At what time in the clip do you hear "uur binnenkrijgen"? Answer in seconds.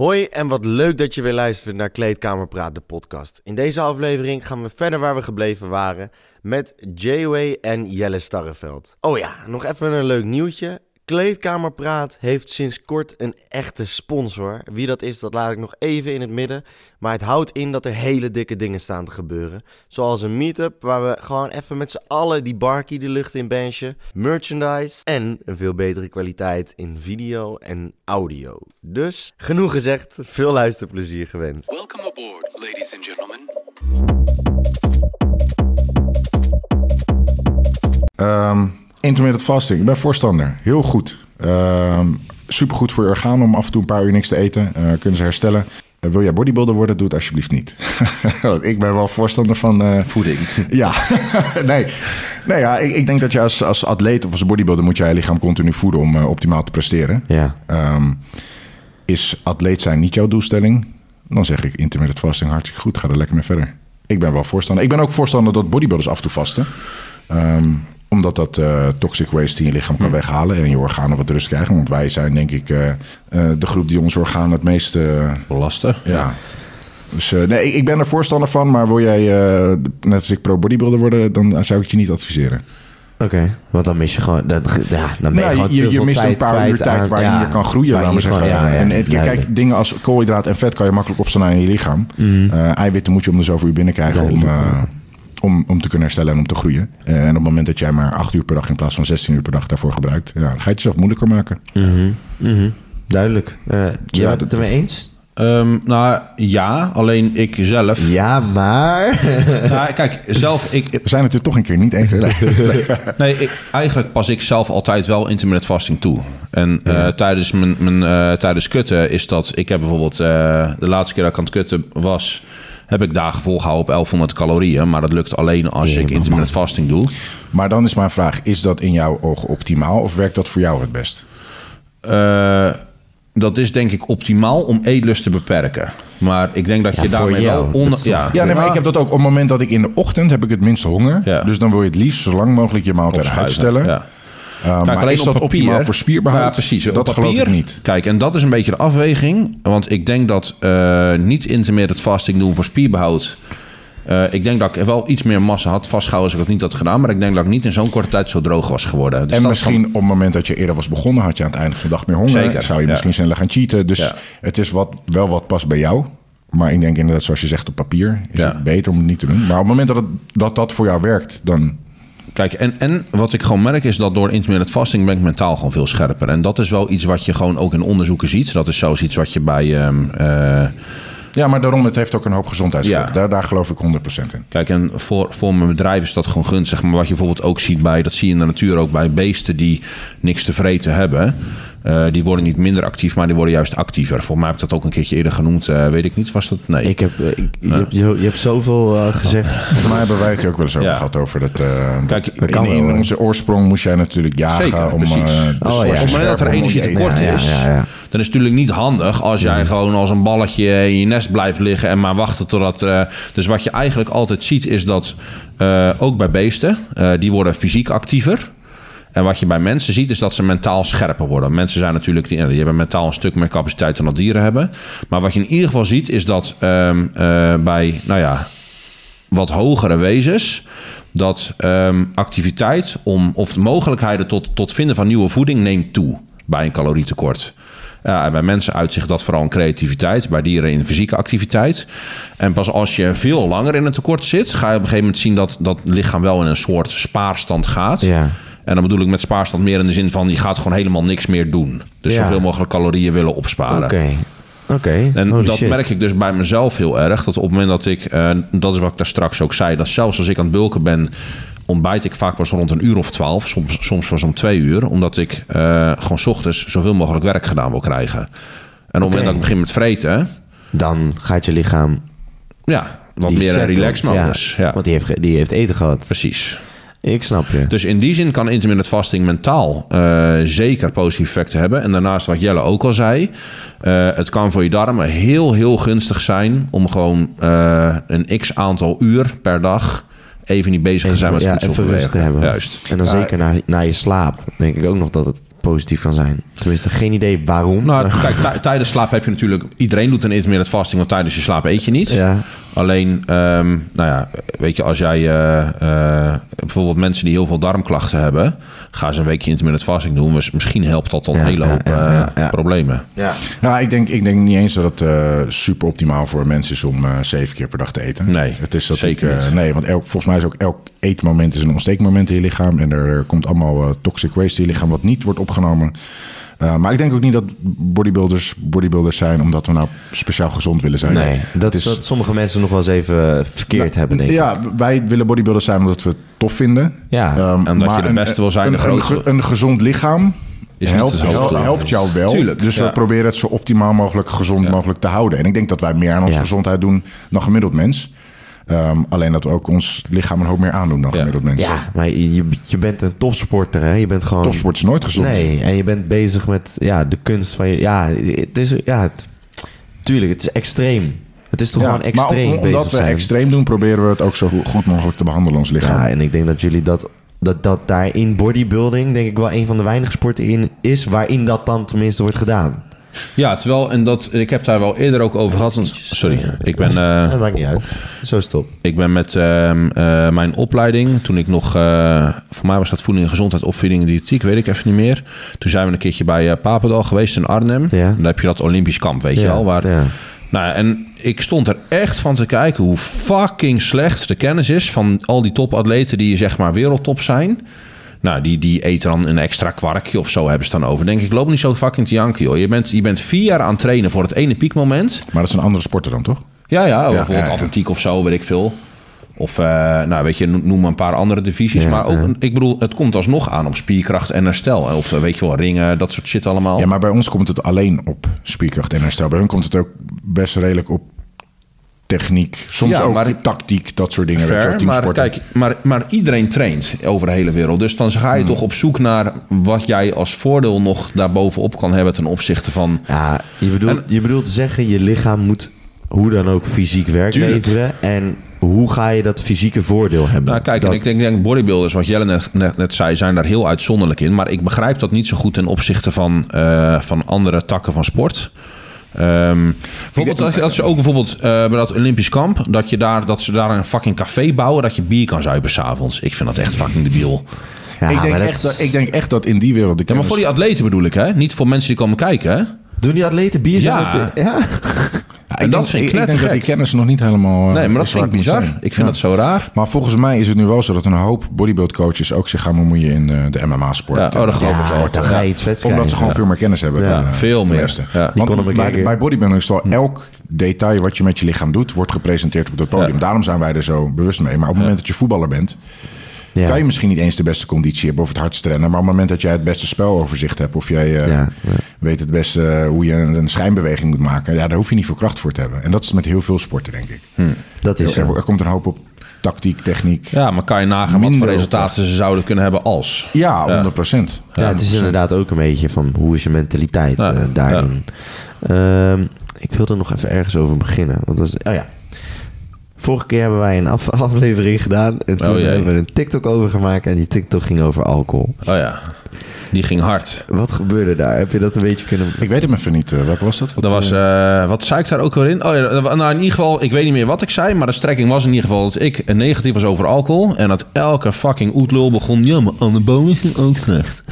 93.68-94.22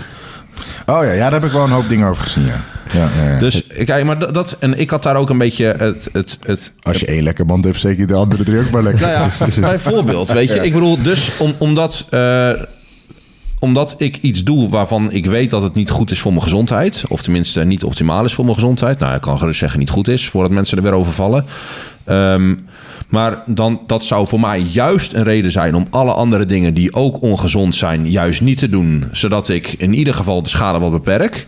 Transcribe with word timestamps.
Oh 0.86 1.02
ja, 1.04 1.12
ja, 1.12 1.18
daar 1.30 1.32
heb 1.40 1.44
ik 1.44 1.52
wel 1.52 1.64
een 1.64 1.70
hoop 1.70 1.88
dingen 1.88 2.08
over 2.08 2.22
gezien, 2.22 2.44
ja. 2.44 2.60
Ja, 2.92 3.08
ja, 3.16 3.30
ja. 3.32 3.38
Dus 3.38 3.66
kijk, 3.84 4.04
maar 4.04 4.32
dat, 4.32 4.56
en 4.60 4.78
ik 4.78 4.90
had 4.90 5.02
daar 5.02 5.16
ook 5.16 5.30
een 5.30 5.38
beetje 5.38 5.64
het, 5.64 6.08
het, 6.12 6.38
het 6.42 6.72
Als 6.82 7.00
je 7.00 7.06
één 7.06 7.22
lekker 7.22 7.46
band 7.46 7.64
hebt, 7.64 7.78
zeker 7.78 8.06
de 8.06 8.14
andere 8.14 8.44
drie 8.44 8.58
ook 8.58 8.70
maar 8.70 8.82
lekker. 8.82 9.06
Nou 9.06 9.12
ja, 9.12 9.60
bijvoorbeeld, 9.68 10.32
weet 10.32 10.48
je. 10.48 10.60
Ik 10.64 10.72
bedoel, 10.72 11.02
dus 11.02 11.36
om, 11.38 11.54
omdat, 11.58 12.06
eh, 12.10 12.50
omdat 13.58 13.94
ik 13.98 14.18
iets 14.20 14.44
doe 14.44 14.68
waarvan 14.68 15.12
ik 15.12 15.26
weet 15.26 15.50
dat 15.50 15.62
het 15.62 15.74
niet 15.74 15.90
goed 15.90 16.10
is 16.10 16.20
voor 16.20 16.32
mijn 16.32 16.44
gezondheid... 16.44 17.04
of 17.08 17.22
tenminste 17.22 17.64
niet 17.64 17.84
optimaal 17.84 18.24
is 18.24 18.34
voor 18.34 18.44
mijn 18.44 18.56
gezondheid... 18.56 18.98
nou, 18.98 19.14
ik 19.14 19.20
kan 19.20 19.38
gerust 19.38 19.58
zeggen 19.58 19.78
niet 19.78 19.90
goed 19.90 20.08
is... 20.08 20.28
voordat 20.28 20.52
mensen 20.52 20.76
er 20.76 20.82
weer 20.82 20.92
over 20.92 21.12
vallen... 21.12 21.44
Ehm, 22.04 22.54
maar 23.08 23.42
dan, 23.46 23.80
dat 23.86 24.04
zou 24.04 24.26
voor 24.26 24.40
mij 24.40 24.60
juist 24.60 25.12
een 25.12 25.24
reden 25.24 25.50
zijn 25.50 25.74
om 25.74 25.86
alle 25.90 26.12
andere 26.12 26.44
dingen 26.44 26.74
die 26.74 26.94
ook 26.94 27.22
ongezond 27.22 27.74
zijn, 27.76 28.10
juist 28.10 28.40
niet 28.40 28.58
te 28.58 28.68
doen. 28.68 29.04
Zodat 29.12 29.48
ik 29.48 29.74
in 29.78 29.92
ieder 29.92 30.14
geval 30.14 30.42
de 30.42 30.48
schade 30.48 30.78
wat 30.78 30.90
beperk. 30.90 31.46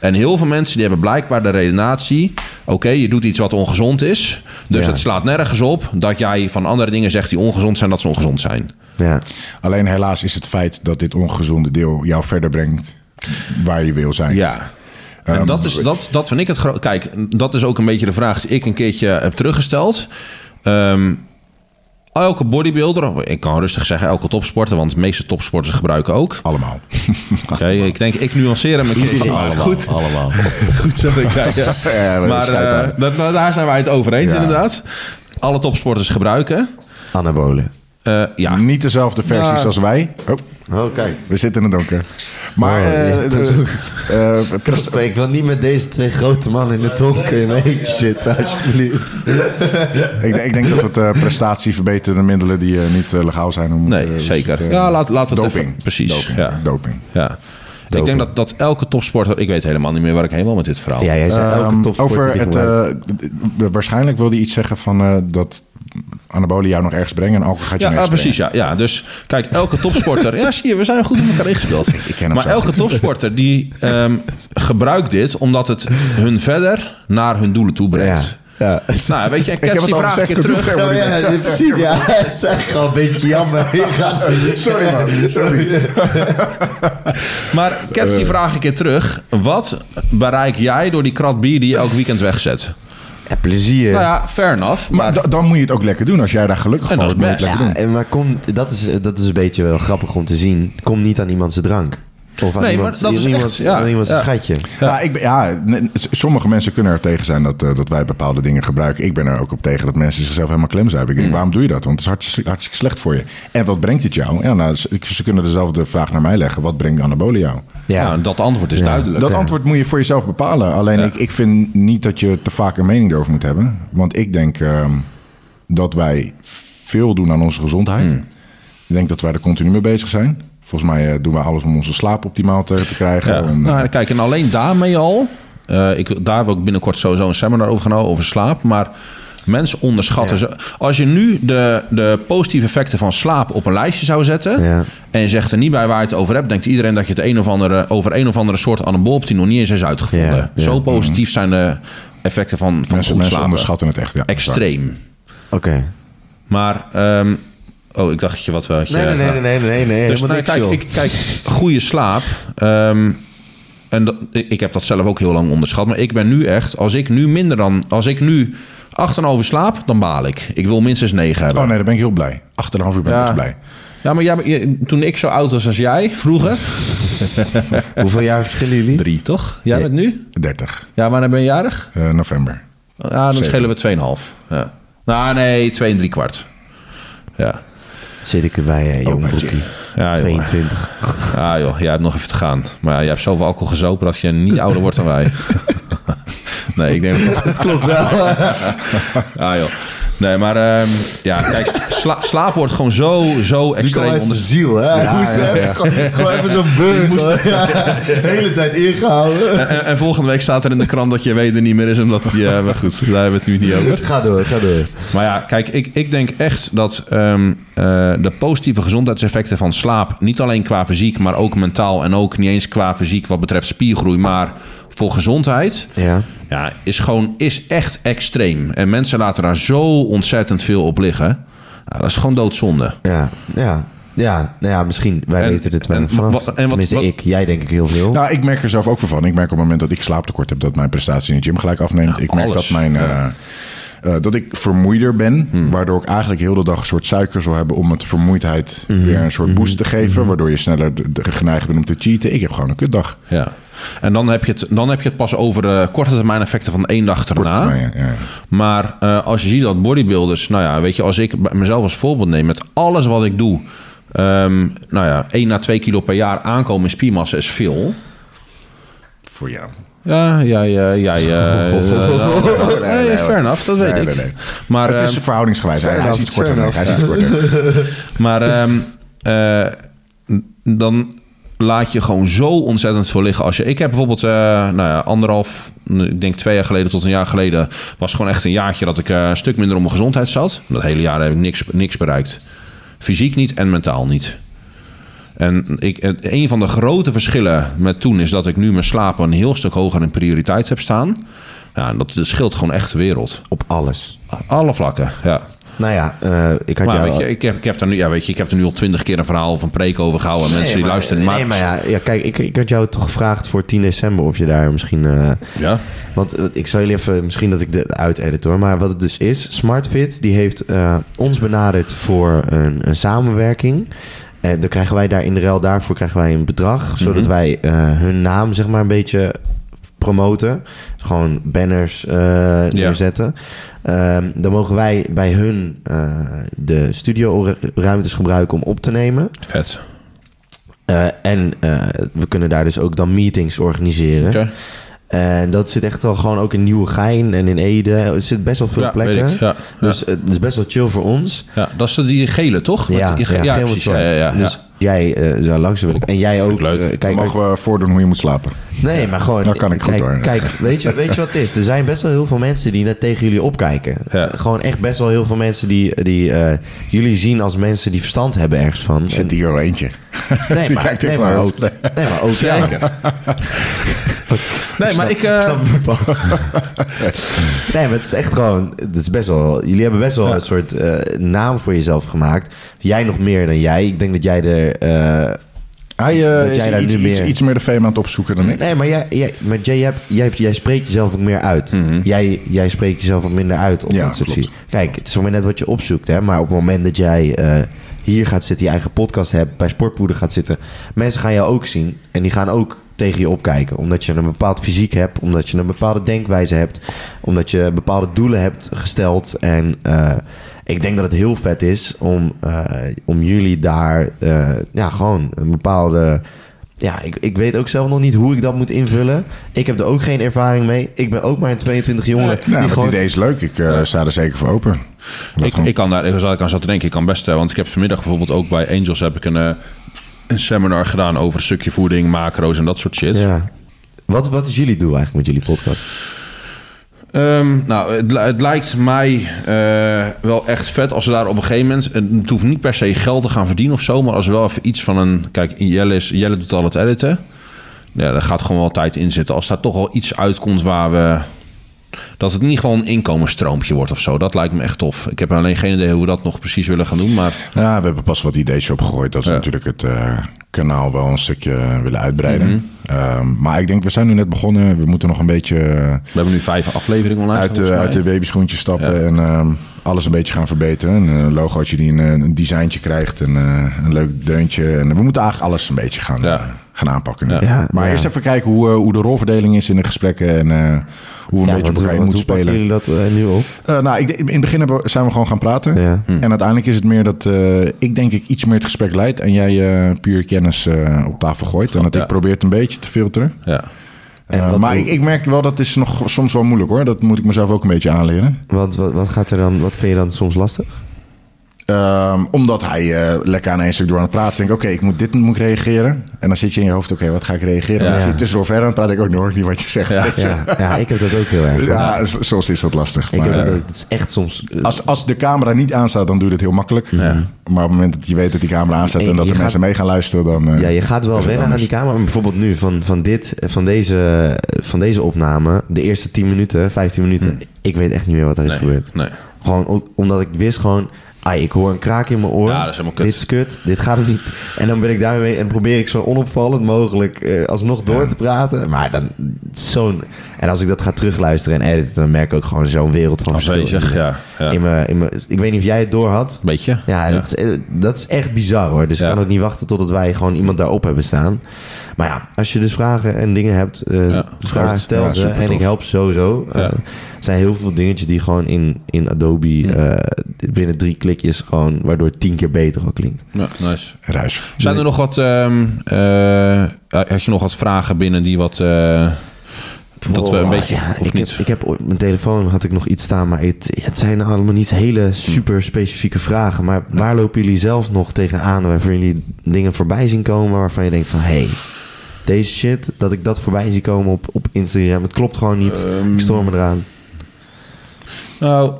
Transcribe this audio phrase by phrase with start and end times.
[0.00, 2.34] En heel veel mensen die hebben blijkbaar de redenatie:
[2.64, 4.42] oké, je doet iets wat ongezond is.
[4.68, 4.90] Dus Ja.
[4.90, 8.08] het slaat nergens op dat jij van andere dingen zegt die ongezond zijn, dat ze
[8.08, 8.68] ongezond zijn.
[8.96, 9.20] Ja.
[9.60, 12.94] Alleen helaas is het feit dat dit ongezonde deel jou verder brengt
[13.64, 14.34] waar je wil zijn.
[14.36, 14.70] Ja.
[15.24, 16.78] En Ehm, dat, is, dat, dat vind ik het groot.
[16.78, 20.08] Kijk, dat is ook een beetje de vraag die ik een keertje heb teruggesteld.
[20.62, 21.12] Ehm,
[22.22, 26.38] elke bodybuilder, ik kan rustig zeggen elke topsporter, want de meeste topsporters gebruiken ook.
[26.42, 26.80] Allemaal.
[27.52, 29.30] Oké, ik denk, ik nuanceer hem keer.
[29.32, 30.30] allemaal, Goed, allemaal.
[30.80, 31.30] goed zeg ik.
[31.32, 34.82] Ja, maar eh, nou, daar zijn wij het over eens inderdaad.
[35.38, 36.68] Alle topsporters gebruiken.
[37.12, 37.75] Anabolen.
[38.06, 39.66] Eh, ja, Niet dezelfde versies Ja.
[39.66, 40.10] als wij.
[40.28, 40.34] Oh,
[40.84, 41.16] Oh, kijk.
[41.26, 42.04] we zitten in het donker.
[42.54, 43.62] Maar Oh, eh, ja, de-
[44.52, 47.64] eh, pres- Ik wil niet met deze twee grote mannen in de donker in mijn
[47.64, 49.26] eentje zitten, alsjeblieft.
[50.22, 53.72] ik, denk- ik denk dat het eh prestatieverbeterende middelen die eh, niet legaal zijn.
[53.72, 54.70] Om Nee, het, eh, zeker.
[54.70, 55.54] Ja, laat- laat het doping.
[55.54, 56.38] even- precies, Doping.
[56.38, 56.60] ja.
[56.62, 56.94] doping.
[57.12, 57.38] ja.
[57.88, 59.38] Ik denk dat, dat elke topsporter...
[59.38, 61.02] Ik weet helemaal niet meer waar ik heen wil met dit verhaal.
[61.02, 65.00] Ja, jij zei elke Ehm, topsporter over het, eh, waarschijnlijk wilde hij iets zeggen van
[65.00, 65.62] eh, dat
[66.26, 68.36] anabolen jou nog ergens brengen en alcohol gaat je Ja, ah, precies.
[68.36, 68.74] Ja, ja.
[68.74, 70.36] Dus kijk, elke topsporter...
[70.42, 71.86] ja, zie je, we zijn goed met elkaar ingespeeld.
[71.86, 72.76] ik ken hem maar zo elke goed.
[72.76, 74.16] topsporter die ehm,
[74.52, 75.36] gebruikt dit...
[75.36, 78.38] omdat het hun verder naar hun doelen toe brengt.
[78.58, 78.82] Ja.
[79.06, 80.74] Nou, weet je, en heb die vraag ik gezegd, doe terug.
[80.74, 81.76] het Oh, ja, precies.
[81.76, 83.66] Ja, het is eigenlijk gewoon een beetje jammer.
[84.54, 85.88] Sorry man, sorry.
[87.52, 88.16] Maar Kets Eh.
[88.16, 89.22] die vraag ik je terug.
[89.28, 89.76] Wat
[90.10, 92.72] bereik jij door die krat bier die je elk weekend wegzet?
[93.28, 93.90] Ja, plezier.
[93.92, 94.90] Nou ja, fair enough.
[94.90, 96.20] Maar Maar, da- dan moet je het ook lekker doen.
[96.20, 97.18] Als jij daar gelukkig En van best.
[97.40, 97.74] lekker Ja, doen.
[97.74, 100.72] en maar kom, dat, is, dat is een beetje wel grappig om te zien.
[100.82, 101.98] Kom niet aan iemand zijn drank.
[102.42, 104.24] Of aan Nee, iemand, maar dat is iemand, echt- ja, aan iemand zijn ja.
[104.24, 104.56] schatje.
[104.80, 105.62] Ja, ik ben, ja,
[106.10, 109.04] sommige mensen kunnen er tegen zijn dat, eh, dat wij bepaalde dingen gebruiken.
[109.04, 111.14] Ik ben er ook op tegen dat mensen zichzelf helemaal klem zuipen.
[111.14, 111.84] Ik denk, waarom doe je dat?
[111.84, 113.24] Want het is hartstikke, hartstikke slecht voor je.
[113.50, 114.42] En wat brengt het jou?
[114.42, 116.62] Ja, nou, ze, kunnen dezelfde vraag naar mij leggen.
[116.62, 117.58] Wat brengt anabolen jou?
[117.86, 118.16] Ja.
[118.16, 118.84] dat antwoord is Ja.
[118.84, 119.20] duidelijk.
[119.20, 120.72] Dat antwoord moet je voor jezelf bepalen.
[120.74, 123.78] Alleen ik, ik vind niet dat je te vaak een mening erover moet hebben.
[123.90, 124.90] Want ik denk ehm,
[125.68, 126.34] dat wij
[126.82, 128.10] veel doen aan onze gezondheid.
[128.10, 128.24] Hmm.
[128.88, 130.40] Ik denk dat wij er continu mee bezig zijn.
[130.66, 133.34] Volgens mij eh, doen we alles om onze slaap optimaal te, te krijgen.
[133.34, 133.42] Ja.
[133.42, 135.28] Om, eh, Nou, kijk, en alleen daarmee al.
[135.66, 138.62] eh, ik, daar wil ik binnenkort sowieso een seminar over gaan houden, over slaap.
[138.62, 138.88] Maar
[139.44, 140.56] mensen onderschatten ze.
[140.78, 144.62] Als je nu de, de positieve effecten van slaap op een lijstje zou zetten.
[144.62, 144.84] Ja.
[145.10, 146.48] en je zegt er niet bij waar je het over hebt.
[146.48, 149.26] denkt iedereen dat je het een of andere, over een of andere soort anabol hebt
[149.26, 150.36] die nog niet eens is uitgevonden.
[150.36, 150.62] Ja, ja.
[150.62, 151.76] Zo positief zijn de
[152.22, 154.14] effecten van, van mensen, goed mensen onderschatten het echt.
[154.14, 154.96] Ja, Extreem.
[155.50, 155.84] Oké.
[156.46, 157.34] Maar, ehm,
[157.96, 158.66] oh, ik dacht dat je wat...
[158.66, 160.08] wat je, Nee, nee, nee, nee, nee, nee, nee.
[160.08, 161.10] dus niks, kijk, ik, kijk,
[161.44, 162.22] goede slaap.
[162.54, 163.10] ehm,
[163.88, 165.86] en dat, ik heb dat zelf ook heel lang onderschat.
[165.86, 168.54] Maar ik ben nu echt, als ik nu minder dan, als ik nu
[168.90, 170.50] 8,5 slaap, dan baal ik.
[170.54, 171.62] Ik wil minstens 9 hebben.
[171.62, 172.42] Oh nee, dan ben ik heel blij.
[172.54, 173.32] Achterhalf uur ben ik Ja.
[173.32, 173.56] blij.
[174.02, 176.58] Ja, maar jij, toen ik zo oud was als jij, vroeger.
[178.02, 178.96] Hoeveel jaar verschillen jullie?
[178.96, 179.60] Drie, toch?
[179.64, 180.26] Jij bent nu?
[180.40, 181.90] 30 Ja, wanneer ben je jarig?
[181.94, 182.62] eh, november.
[182.96, 183.46] Ja, dan Zeven.
[183.48, 183.74] schelen we
[184.18, 184.32] 2,5.
[184.50, 184.72] Ja.
[185.04, 186.46] Nou, nee, 2 en 3 kwart.
[187.36, 187.62] Ja.
[188.26, 189.62] Zit ik erbij, hè, jong broekie.
[189.96, 190.20] Ja, joh.
[190.20, 190.90] 22.
[191.34, 192.64] Ja joh, jij hebt nog even te gaan.
[192.80, 195.32] Maar ja, jij hebt zoveel alcohol gezopen dat je niet ouder wordt dan wij.
[196.76, 198.08] nee, ik denk dat Dat klopt wel.
[199.36, 199.70] Ja joh.
[200.16, 200.88] Nee, maar ehm,
[201.22, 204.36] ja, kijk, sla, slaap wordt gewoon zo, zo Die extreem zijn onder...
[204.36, 204.88] ziel, hè?
[204.88, 207.20] Hij moest even, Gewoon, gewoon even zo'n beurt.
[207.20, 207.40] hoor.
[207.44, 207.66] Ja,
[208.06, 209.68] de hele tijd ingehouden.
[209.68, 211.88] En, en volgende week staat er in de krant dat je weet er niet meer
[211.88, 212.40] is, omdat hij...
[212.40, 213.98] Ja, maar goed, daar hebben we het nu niet over.
[213.98, 214.86] Ga door, ga door.
[215.12, 217.84] Maar ja, kijk, ik, ik denk echt dat ehm, eh,
[218.18, 220.16] de positieve gezondheidseffecten van slaap...
[220.20, 222.04] niet alleen qua fysiek, maar ook mentaal...
[222.04, 224.18] en ook niet eens qua fysiek wat betreft spiergroei...
[224.18, 224.52] maar
[224.96, 225.88] voor gezondheid...
[225.92, 226.22] Ja.
[226.48, 228.70] Ja, is gewoon is echt extreem.
[228.70, 231.44] En mensen laten daar zo ontzettend veel op liggen.
[231.88, 232.94] Ja, dat is gewoon doodzonde.
[233.02, 233.84] Ja, ja.
[234.14, 235.22] Ja, nou ja, misschien.
[235.26, 236.32] Wij En- weten het wel en vanaf.
[236.32, 237.20] wat- en wat- Tenminste, wat- ik.
[237.20, 238.12] Jij denk ik heel veel.
[238.12, 239.24] Nou, ik merk er zelf ook van.
[239.24, 241.58] Ik merk op het moment dat ik slaaptekort heb, dat mijn prestatie in de gym
[241.58, 242.20] gelijk afneemt.
[242.20, 242.68] ik merk alles.
[242.68, 242.96] dat mijn.
[242.96, 243.26] eh,
[244.06, 245.70] eh, dat ik vermoeider ben, Hmm.
[245.70, 249.04] waardoor ik eigenlijk heel de dag een soort suiker zal hebben om het vermoeidheid Mhm.
[249.04, 251.94] weer een soort boost te geven, waardoor je sneller de- de- geneigd bent om te
[251.98, 252.34] cheaten.
[252.34, 253.18] Ik heb gewoon een kutdag.
[253.28, 253.52] Ja.
[254.00, 256.72] En dan heb je het, dan heb je het pas over de korte termijn effecten
[256.72, 257.58] van één dag erna.
[257.60, 258.14] termijn, ja, ja.
[258.48, 261.96] Maar eh, als je ziet dat bodybuilders, nou ja, weet je, als ik mezelf als
[261.96, 263.60] voorbeeld neem met alles wat ik doe,
[264.12, 264.58] ehm,
[264.88, 267.94] nou ja, 1 à 2 kilo per jaar aankomen in spiermassa is veel.
[269.24, 269.70] Voor jou.
[270.06, 270.74] Ja, jij.
[270.74, 271.06] eh,
[271.66, 271.82] eh,
[272.80, 274.32] nee, fair enough, dat weet ik.
[274.66, 275.82] Maar, het is ehm, verhoudingsgewijs.
[275.82, 276.74] Hij, is iets korter.
[276.74, 277.94] Hij is iets korter.
[278.16, 278.78] Maar ehm,
[279.22, 279.66] eh,
[280.64, 281.18] dan
[281.56, 283.44] laat je gewoon zo ontzettend veel liggen.
[283.44, 287.04] Als je, ik heb bijvoorbeeld, eh, nou ja, anderhalf, ik denk twee jaar geleden tot
[287.04, 289.82] een jaar geleden, was gewoon echt een jaartje dat ik eh, een stuk minder op
[289.82, 290.60] mijn gezondheid zat.
[290.66, 292.40] Dat hele jaar heb ik niks, niks bereikt.
[292.98, 294.36] Fysiek niet en mentaal niet.
[295.36, 299.18] En ik, een van de grote verschillen met toen is dat ik nu mijn slaap
[299.18, 301.26] een heel stuk hoger in prioriteit heb staan.
[301.74, 303.42] Ja, en dat, dat scheelt gewoon echt de wereld.
[303.48, 304.18] Op alles.
[304.46, 305.46] Alle vlakken, ja.
[305.78, 307.10] Nou ja, eh, ik had Maar jou...
[307.10, 308.64] weet je, ik heb, ik, heb er nu, ja, weet je, ik heb er nu
[308.64, 310.48] al twintig keer een verhaal of een preek over gehouden.
[310.50, 311.24] En mensen die maar, luisteren.
[311.24, 314.24] Nee, Maar, maar ja, ja kijk, ik, ik had jou toch gevraagd voor 10 december
[314.24, 315.04] of je daar misschien...
[315.04, 315.78] eh, ja.
[316.14, 318.58] Want eh, ik zal jullie even, misschien dat ik dit uitedit hoor.
[318.58, 320.64] Maar wat het dus is, SmartFit die heeft
[321.16, 323.88] ons benaderd voor een, een samenwerking.
[324.40, 326.98] En dan krijgen wij daar in de ruil daarvoor krijgen wij een bedrag.
[326.98, 329.34] Zodat wij eh, hun naam zeg maar een beetje
[329.98, 330.64] promoten.
[330.96, 333.34] Gewoon banners eh, neerzetten.
[333.82, 336.20] Ehm, dan mogen wij bij hun eh,
[336.56, 339.28] de studio-ruimtes gebruiken om op te nemen.
[339.40, 339.80] Vet.
[340.84, 344.50] Eh, en eh, we kunnen daar dus ook dan meetings organiseren.
[345.06, 347.92] En dat zit echt wel gewoon ook in Nieuwegein en in Ede.
[347.94, 349.32] Er zit best wel veel Ja, weet plekken.
[349.34, 351.44] ik, ja, Dus eh, het is best wel chill voor ons.
[351.54, 352.88] Ja, dat is die gele, toch?
[352.88, 353.82] Met Ja, die- ja, geel met precies.
[353.82, 353.98] zwart.
[354.00, 354.32] Ja, ja, ja.
[354.32, 356.00] Dus jij eh, zou langs willen.
[356.00, 356.60] En jij ook.
[356.60, 356.80] Leuk.
[356.88, 358.52] Dan kijk, mogen we voordoen hoe je moet slapen.
[358.82, 359.56] nee, maar gewoon.
[359.56, 360.22] Kan ik goed kijk.
[360.22, 361.56] Kijk, weet je, weet je wat het is?
[361.56, 363.96] Er zijn best wel heel veel mensen die net tegen jullie opkijken.
[364.12, 364.30] Ja.
[364.36, 366.58] Gewoon echt best wel heel veel mensen die, die eh,
[366.90, 369.02] jullie zien als mensen die verstand hebben ergens van.
[369.02, 369.90] Er zit hier al eentje.
[370.48, 372.90] nee, maar, kijkt nee, maar ook, nee, maar ook Zeker.
[374.78, 375.22] Nee, maar ik...
[375.22, 375.58] eh, snap
[377.74, 378.72] nee, maar het is echt gewoon...
[378.76, 379.66] Het is best wel...
[379.66, 382.54] Jullie hebben best wel een soort eh, naam voor jezelf gemaakt.
[382.78, 383.86] Jij nog meer dan jij.
[383.86, 384.76] Ik denk dat jij er...
[384.78, 385.32] eh,
[385.96, 388.48] Hij Dat is jij daar iets, meer- iets meer de fame aan het opzoeken dan
[388.48, 388.58] ik.
[388.58, 391.40] nee, maar, jij, jij, maar Jay, jij, hebt, jij, hebt- jij spreekt jezelf ook meer
[391.40, 391.80] uit.
[392.02, 394.50] jij, jij spreekt jezelf wat minder uit op Ja, dat soort.
[394.70, 396.08] Kijk, het is voor mij net wat je opzoekt.
[396.08, 396.20] Hè?
[396.20, 397.62] Maar op het moment dat jij eh,
[398.06, 398.66] hier gaat zitten...
[398.66, 400.58] je eigen podcast hebt, bij Sportpoeder gaat zitten...
[400.94, 401.98] mensen gaan jou ook zien.
[402.10, 403.76] En die gaan ook tegen je opkijken.
[403.76, 405.18] Omdat je een bepaald fysiek hebt.
[405.18, 406.80] Omdat je een bepaalde denkwijze hebt.
[407.20, 409.34] Omdat je bepaalde doelen hebt gesteld.
[409.34, 410.16] En eh,
[410.64, 412.64] ik denk dat het heel vet is om, eh,
[413.04, 414.08] om jullie daar...
[414.18, 416.20] eh, ja, gewoon een bepaalde...
[416.78, 419.24] Ja, ik, ik weet ook zelf nog niet hoe ik dat moet invullen.
[419.52, 420.90] Ik heb er ook geen ervaring mee.
[420.94, 422.26] Ik ben ook maar een 22 jongen.
[422.26, 422.88] Nou, die het gewoon...
[422.88, 423.40] idee is leuk.
[423.40, 424.80] Ik eh, sta er zeker voor open.
[425.36, 427.50] Ik, gewoon- ik kan daar, ik aan zat te denken, ik kan best, eh, want
[427.50, 429.50] ik heb vanmiddag bijvoorbeeld ook bij Angels heb ik een, eh,
[430.26, 433.16] een seminar gedaan over een stukje voeding, macro's en dat soort shit.
[433.18, 433.48] Ja.
[434.04, 435.84] Wat, wat is jullie doel eigenlijk met jullie podcast?
[437.10, 441.36] Ehm, nou, het, li- het lijkt mij eh, wel echt vet als we daar op
[441.36, 441.92] een gegeven moment...
[442.20, 444.02] Het hoeft niet per se geld te gaan verdienen of zo...
[444.02, 445.26] maar als we wel even iets van een...
[445.30, 447.18] Kijk, Jelle, is, Jelle doet al het editen.
[447.92, 449.34] Ja, daar gaat gewoon wel tijd in zitten.
[449.34, 451.18] Als daar toch wel iets uitkomt waar we...
[452.16, 454.18] Dat het niet gewoon een inkomensstroompje wordt of zo.
[454.18, 455.06] Dat lijkt me echt tof.
[455.10, 457.14] Ik heb alleen geen idee hoe we dat nog precies willen gaan doen.
[457.14, 459.12] Maar Ja, we hebben pas wat ideeën opgegooid.
[459.12, 459.36] Dat we Ja.
[459.36, 460.18] natuurlijk het eh,
[460.50, 462.46] kanaal wel een stukje willen uitbreiden.
[462.48, 462.58] Mhm.
[462.86, 464.76] Ehm, maar ik denk, we zijn nu net begonnen.
[464.76, 467.40] We moeten nog een beetje eh, we hebben nu vijf afleveringen online.
[467.40, 468.94] uit, de, uit de babyschoentjes stappen.
[468.94, 469.06] Ja.
[469.06, 469.48] En ehm,
[469.82, 470.94] alles een beetje gaan verbeteren.
[470.94, 473.20] Een logootje die een, een designtje krijgt.
[473.20, 474.78] En eh, een leuk deuntje.
[474.78, 476.54] En we moeten eigenlijk alles een beetje gaan, Ja.
[476.76, 477.28] Gaan aanpakken.
[477.28, 477.40] Ja.
[477.42, 477.90] Ja, maar ja.
[477.90, 480.28] eerst even kijken hoe, eh, hoe de rolverdeling is in de gesprekken.
[480.38, 480.78] En eh,
[481.28, 482.52] hoe we een beetje op elkaar moeten hoe pakken spelen.
[482.52, 483.44] jullie dat eh, nu op?
[483.64, 485.80] Eh, nou, ik, in het begin hebben we- zijn we gewoon gaan praten.
[485.80, 486.02] Ja.
[486.06, 489.20] En uiteindelijk is het meer dat eh, ik denk ik iets meer het gesprek leid
[489.20, 491.74] en jij eh, puur kennis eh, op tafel gooit.
[491.74, 492.00] En dat Ja.
[492.00, 493.32] ik probeer het een beetje te filteren.
[493.44, 493.64] Ja.
[494.58, 496.84] Maar ik, ik merk wel dat is nog soms wel moeilijk hoor.
[496.84, 498.38] Dat moet ik mezelf ook een beetje aanleren.
[498.46, 500.66] Wat, wat, wat gaat er dan, wat vind je dan soms lastig?
[501.66, 504.36] Ehm, omdat hij eh, lekker aan één stuk door aan het praten is.
[504.36, 506.04] Denk ik, oké, ik moet dit moet ik reageren.
[506.18, 507.84] En dan zit je in je hoofd, oké, wat ga ik reageren?
[507.84, 507.90] Ja.
[507.90, 509.88] Dan zit je tussendoor verder en dan praat ik ook nog niet wat je zegt.
[509.88, 511.66] Ja, Ja, ja, ik heb dat ook heel erg.
[511.66, 513.12] ja soms is dat lastig.
[513.12, 514.44] ik maar, heb dat eh, ook, is echt soms...
[514.54, 516.92] eh, als, als de camera niet aanstaat, dan doe je het heel makkelijk.
[516.92, 519.30] Maar op het moment dat je weet dat die camera aanstaat En en dat de
[519.32, 520.58] gaat- mensen mee gaan luisteren, dan...
[520.60, 521.92] Ja, je gaat wel wennen aan die camera.
[521.92, 524.30] Maar bijvoorbeeld nu van, van, dit, van, deze,
[524.62, 527.40] van deze opname, de eerste 10 minuten, 15 minuten.
[527.60, 528.58] Ik weet echt niet meer wat er is Nee.
[528.58, 528.94] gebeurd.
[528.94, 529.08] Nee.
[529.42, 530.88] Gewoon omdat ik wist gewoon,
[531.26, 532.48] ai, ik hoor een kraak in mijn oor.
[532.48, 533.04] Ja, dat is helemaal kut.
[533.04, 534.20] Dit is kut, dit gaat er niet.
[534.56, 538.14] En dan ben ik daarmee en probeer ik zo onopvallend mogelijk eh, alsnog door te
[538.14, 538.68] praten.
[538.68, 539.10] Maar dan
[539.52, 540.02] zo'n...
[540.38, 543.22] En als ik dat ga terugluisteren en editen, dan merk ik ook gewoon zo'n wereld
[543.22, 543.54] van verschil.
[543.62, 544.18] Afwezig, ja.
[544.38, 544.50] ja.
[544.50, 546.40] In mijn, in mijn, ik weet niet of jij het door had.
[546.44, 546.78] Beetje.
[546.86, 548.88] Ja, Dat, is, eh, dat is echt bizar hoor.
[548.88, 549.08] Dus Ja.
[549.08, 551.40] ik kan ook niet wachten totdat wij gewoon iemand daarop hebben staan.
[551.96, 555.14] Maar ja, als je dus vragen en dingen hebt, eh, Ja, vragen stel ze.
[555.20, 555.44] supertof.
[555.44, 556.46] En ik help sowieso.
[556.52, 556.58] Ja.
[556.60, 561.40] Eh, er zijn heel veel dingetjes die gewoon in, in Adobe eh, binnen drie klikjes
[561.40, 563.22] gewoon, waardoor het tien keer beter al klinkt.
[563.30, 563.92] Ja, nice.
[564.00, 564.54] Ruis.
[564.56, 565.18] Zijn er nog wat...
[565.18, 568.60] ehm eh, had je nog wat vragen binnen die wat...
[570.14, 570.74] dat we een Oh, beetje...
[570.74, 571.30] ja, of ik niet?
[571.30, 574.22] Heb, ik heb op mijn telefoon had ik nog iets staan, maar het, het zijn
[574.22, 576.64] allemaal niet hele super specifieke vragen.
[576.64, 580.90] Maar waar lopen jullie zelf nog tegenaan waarvan jullie dingen voorbij zien komen waarvan je
[580.90, 581.48] denkt van hé, hey,
[582.24, 585.84] deze shit, dat ik dat voorbij zie komen op, op Instagram, het klopt gewoon niet.
[585.84, 586.84] Ehm, ik stoor me eraan.
[588.40, 588.72] Nou,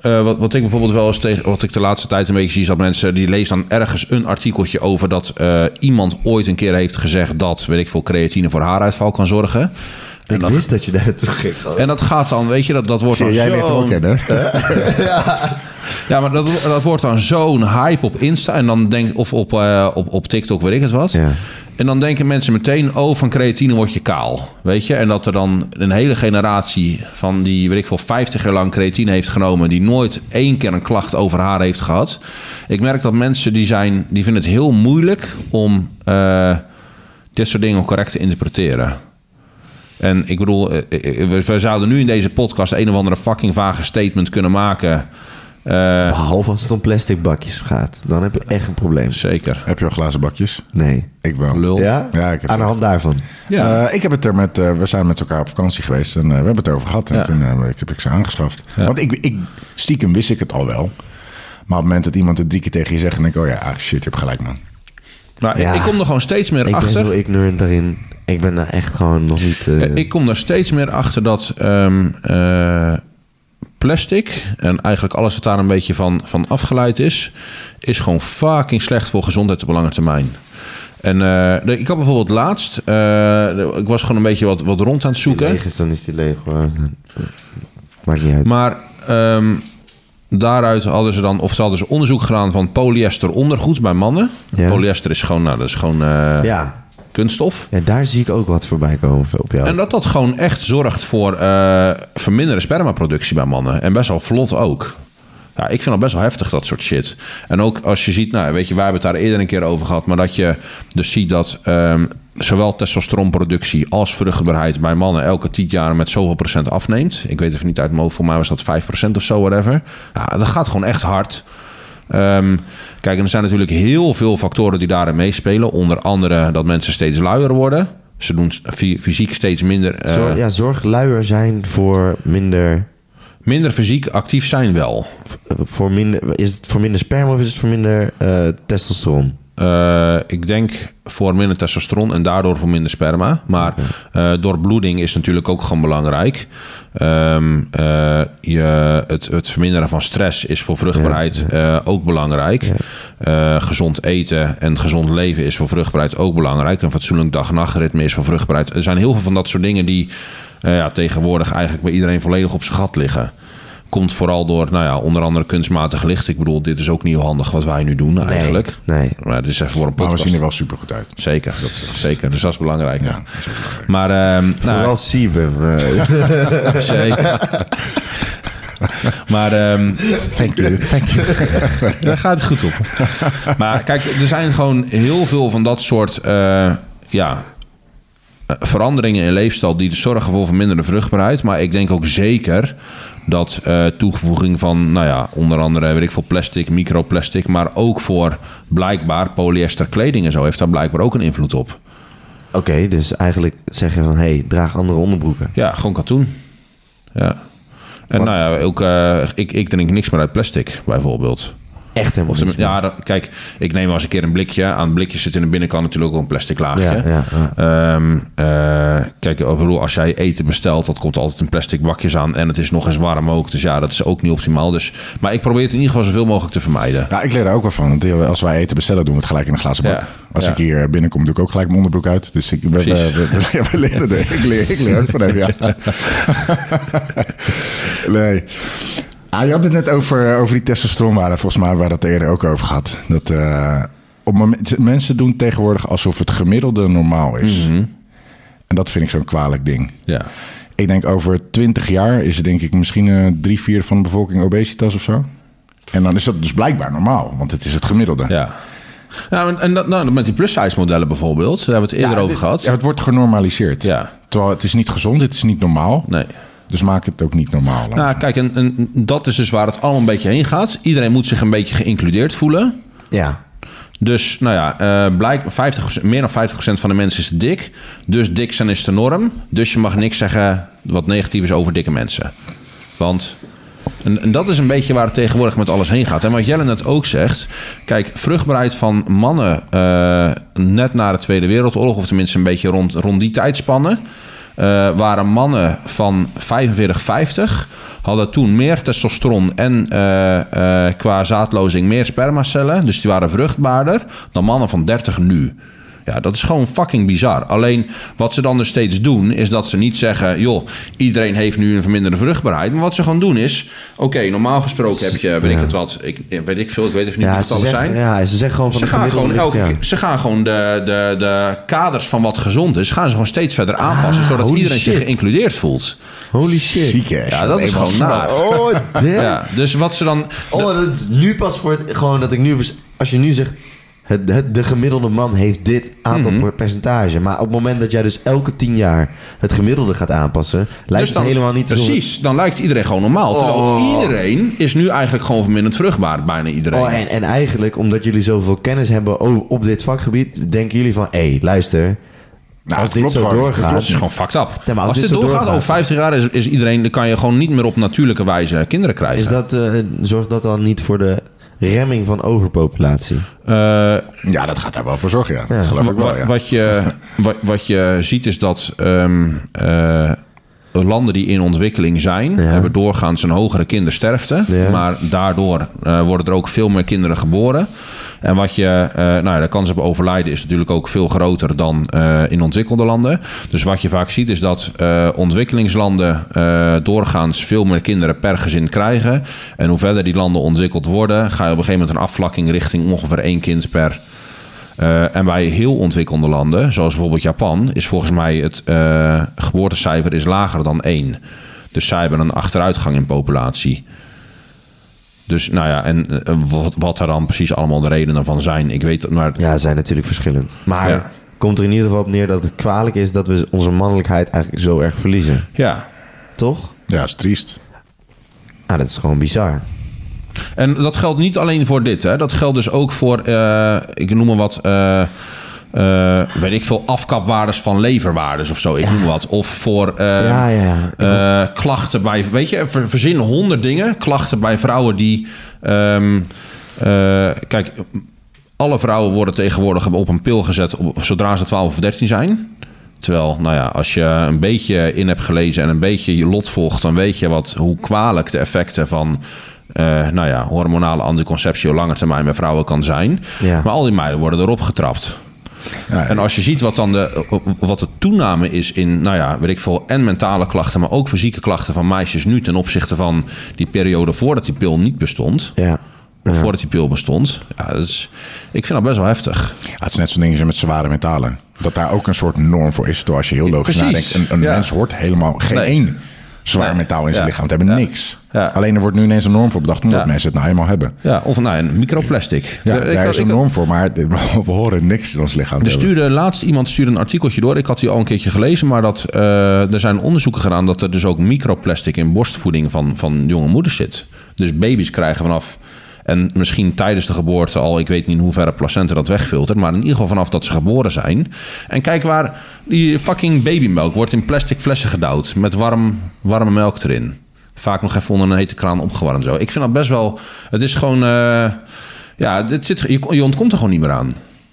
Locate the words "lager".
400.24-400.64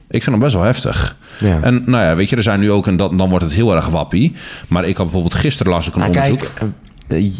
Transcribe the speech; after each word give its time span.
Ik 0.10 0.24
vind 0.24 0.36
dat 0.36 0.40
best 0.40 0.54
wel 0.56 0.64
heftig. 0.64 1.16
Ja. 1.40 1.62
En 1.62 1.84
nou 1.86 2.06
ja, 2.06 2.16
weet 2.16 2.30
je, 2.30 2.36
er 2.36 2.44
zijn 2.44 2.60
nu 2.60 2.72
ook, 2.72 2.88
en 2.88 2.98
dat, 2.98 3.18
dan 3.18 3.30
wordt 3.30 3.46
het 3.46 3.54
heel 3.54 3.76
erg 3.76 3.88
wappie. 3.88 4.34
Maar 4.68 4.86
ik 4.86 4.96
had 4.96 5.06
bijvoorbeeld 5.06 5.34
gisteren 5.34 5.72
las 5.72 5.88
ik 5.88 5.94
een 5.94 6.00
Maar 6.00 6.08
onderzoek. 6.10 6.40
kijk, 6.40 6.52
eh, 6.56 6.68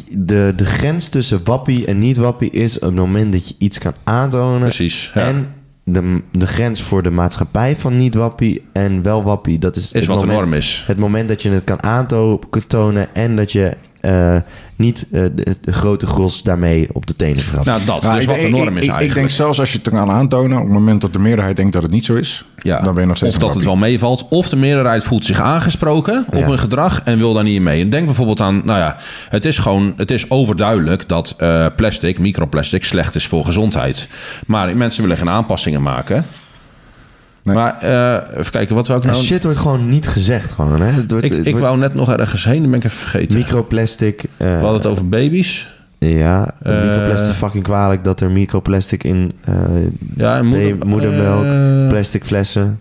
de, 0.10 0.54
de 0.56 0.66
grens 0.66 1.10
tussen 1.10 1.42
wappie 1.44 1.86
en 1.86 2.00
niet 2.00 2.18
wappie 2.18 2.50
is 2.50 2.76
op 2.76 2.82
het 2.82 2.96
moment 2.96 3.32
dat 3.32 3.48
je 3.48 3.56
iets 3.58 3.78
kan 3.78 3.94
aantonen. 4.04 4.60
Precies, 4.60 5.12
ja. 5.14 5.22
En 5.22 5.54
de, 5.84 6.22
de 6.32 6.48
grens 6.48 6.82
voor 6.82 7.04
de 7.04 7.12
maatschappij 7.12 7.76
van 7.76 7.98
niet 7.98 8.16
wappie 8.16 8.64
en 8.74 9.02
wel 9.02 9.24
wappie, 9.24 9.60
dat 9.60 9.76
is, 9.76 9.92
Is 9.92 10.06
wat 10.06 10.20
de 10.20 10.26
moment, 10.26 10.42
norm 10.44 10.54
is. 10.58 10.84
Het 10.88 10.98
moment 10.98 11.28
dat 11.28 11.42
je 11.42 11.50
het 11.50 11.64
kan 11.64 11.84
aantonen 11.84 13.16
en 13.16 13.36
dat 13.36 13.52
je 13.52 13.78
eh, 14.02 14.38
niet 14.82 15.08
eh, 15.12 15.24
de, 15.36 15.56
de 15.62 15.74
grote 15.74 16.06
gros 16.06 16.44
daarmee 16.44 16.88
op 16.94 17.06
de 17.06 17.14
tenen 17.14 17.44
trapt. 17.44 17.66
Nou, 17.66 17.82
dat. 17.86 18.02
Nou, 18.02 18.14
dus 18.14 18.24
ik, 18.24 18.30
wat 18.30 18.42
de 18.42 18.50
norm 18.50 18.62
is 18.62 18.68
ik, 18.68 18.74
eigenlijk. 18.74 19.04
Ik 19.04 19.14
denk 19.14 19.30
zelfs 19.30 19.60
als 19.60 19.72
je 19.72 19.80
het 19.84 19.90
kan 19.90 20.12
aantonen, 20.12 20.58
op 20.58 20.64
het 20.64 20.74
moment 20.74 21.02
dat 21.02 21.14
de 21.14 21.20
meerderheid 21.20 21.56
denkt 21.56 21.74
dat 21.74 21.82
het 21.82 21.92
niet 21.92 22.06
zo 22.06 22.16
is, 22.16 22.46
ja. 22.58 22.82
dan 22.82 22.94
ben 22.94 23.02
je 23.02 23.08
nog 23.08 23.18
steeds 23.18 23.36
Of 23.36 23.42
dat 23.42 23.54
het 23.54 23.64
wel 23.64 23.76
meevalt. 23.76 24.28
Of 24.30 24.50
de 24.50 24.56
meerderheid 24.56 25.04
voelt 25.04 25.26
zich 25.26 25.40
aangesproken 25.40 26.26
op 26.28 26.34
Ja. 26.40 26.48
hun 26.48 26.60
gedrag 26.60 27.02
en 27.04 27.18
wil 27.18 27.34
daar 27.34 27.44
niet 27.44 27.62
mee. 27.62 27.82
En 27.82 27.90
denk 27.90 28.06
bijvoorbeeld 28.06 28.40
aan, 28.40 28.62
nou 28.66 28.80
ja, 28.80 28.98
het 29.30 29.46
is 29.46 29.58
gewoon, 29.58 29.94
het 29.98 30.12
is 30.12 30.30
overduidelijk 30.30 31.08
dat 31.08 31.34
eh, 31.38 31.66
plastic, 31.76 32.20
microplastic, 32.20 32.86
slecht 32.86 33.16
is 33.16 33.28
voor 33.28 33.46
gezondheid. 33.46 34.08
Maar 34.46 34.78
mensen 34.78 35.02
willen 35.02 35.18
geen 35.18 35.30
aanpassingen 35.30 35.82
maken. 35.82 36.26
Nee. 37.44 37.56
Maar 37.56 37.78
eh, 37.82 38.38
even 38.40 38.52
kijken, 38.52 38.76
wat 38.76 38.90
ik 38.90 39.04
Ja, 39.04 39.10
nou... 39.12 39.24
shit 39.24 39.44
wordt 39.44 39.58
gewoon 39.60 39.90
niet 39.90 40.08
gezegd 40.08 40.52
gewoon. 40.52 40.82
Hè? 40.82 40.92
Het 40.92 41.12
wordt, 41.12 41.26
ik 41.26 41.32
het 41.32 41.40
ik 41.46 41.52
wordt 41.52 41.66
wou 41.66 41.78
net 41.78 41.94
nog 41.94 42.12
ergens 42.12 42.46
heen, 42.46 42.62
dan 42.62 42.70
ben 42.72 42.80
ik 42.80 42.86
even 42.86 42.98
vergeten. 42.98 43.38
microplastic. 43.38 44.24
eh, 44.38 44.48
We 44.48 44.54
hadden 44.54 44.74
het 44.82 44.86
over 44.86 45.10
baby's. 45.10 45.70
Ja, 45.98 46.54
Eh, 46.64 46.82
microplastic 46.88 47.34
fucking 47.34 47.64
kwalijk 47.64 48.04
dat 48.04 48.22
er 48.22 48.32
microplastic 48.32 49.04
in 49.04 49.32
eh, 49.44 49.56
Ja, 50.16 50.44
moeder, 50.44 50.88
moedermelk, 50.88 51.90
plastic 51.90 52.26
flessen. 52.26 52.80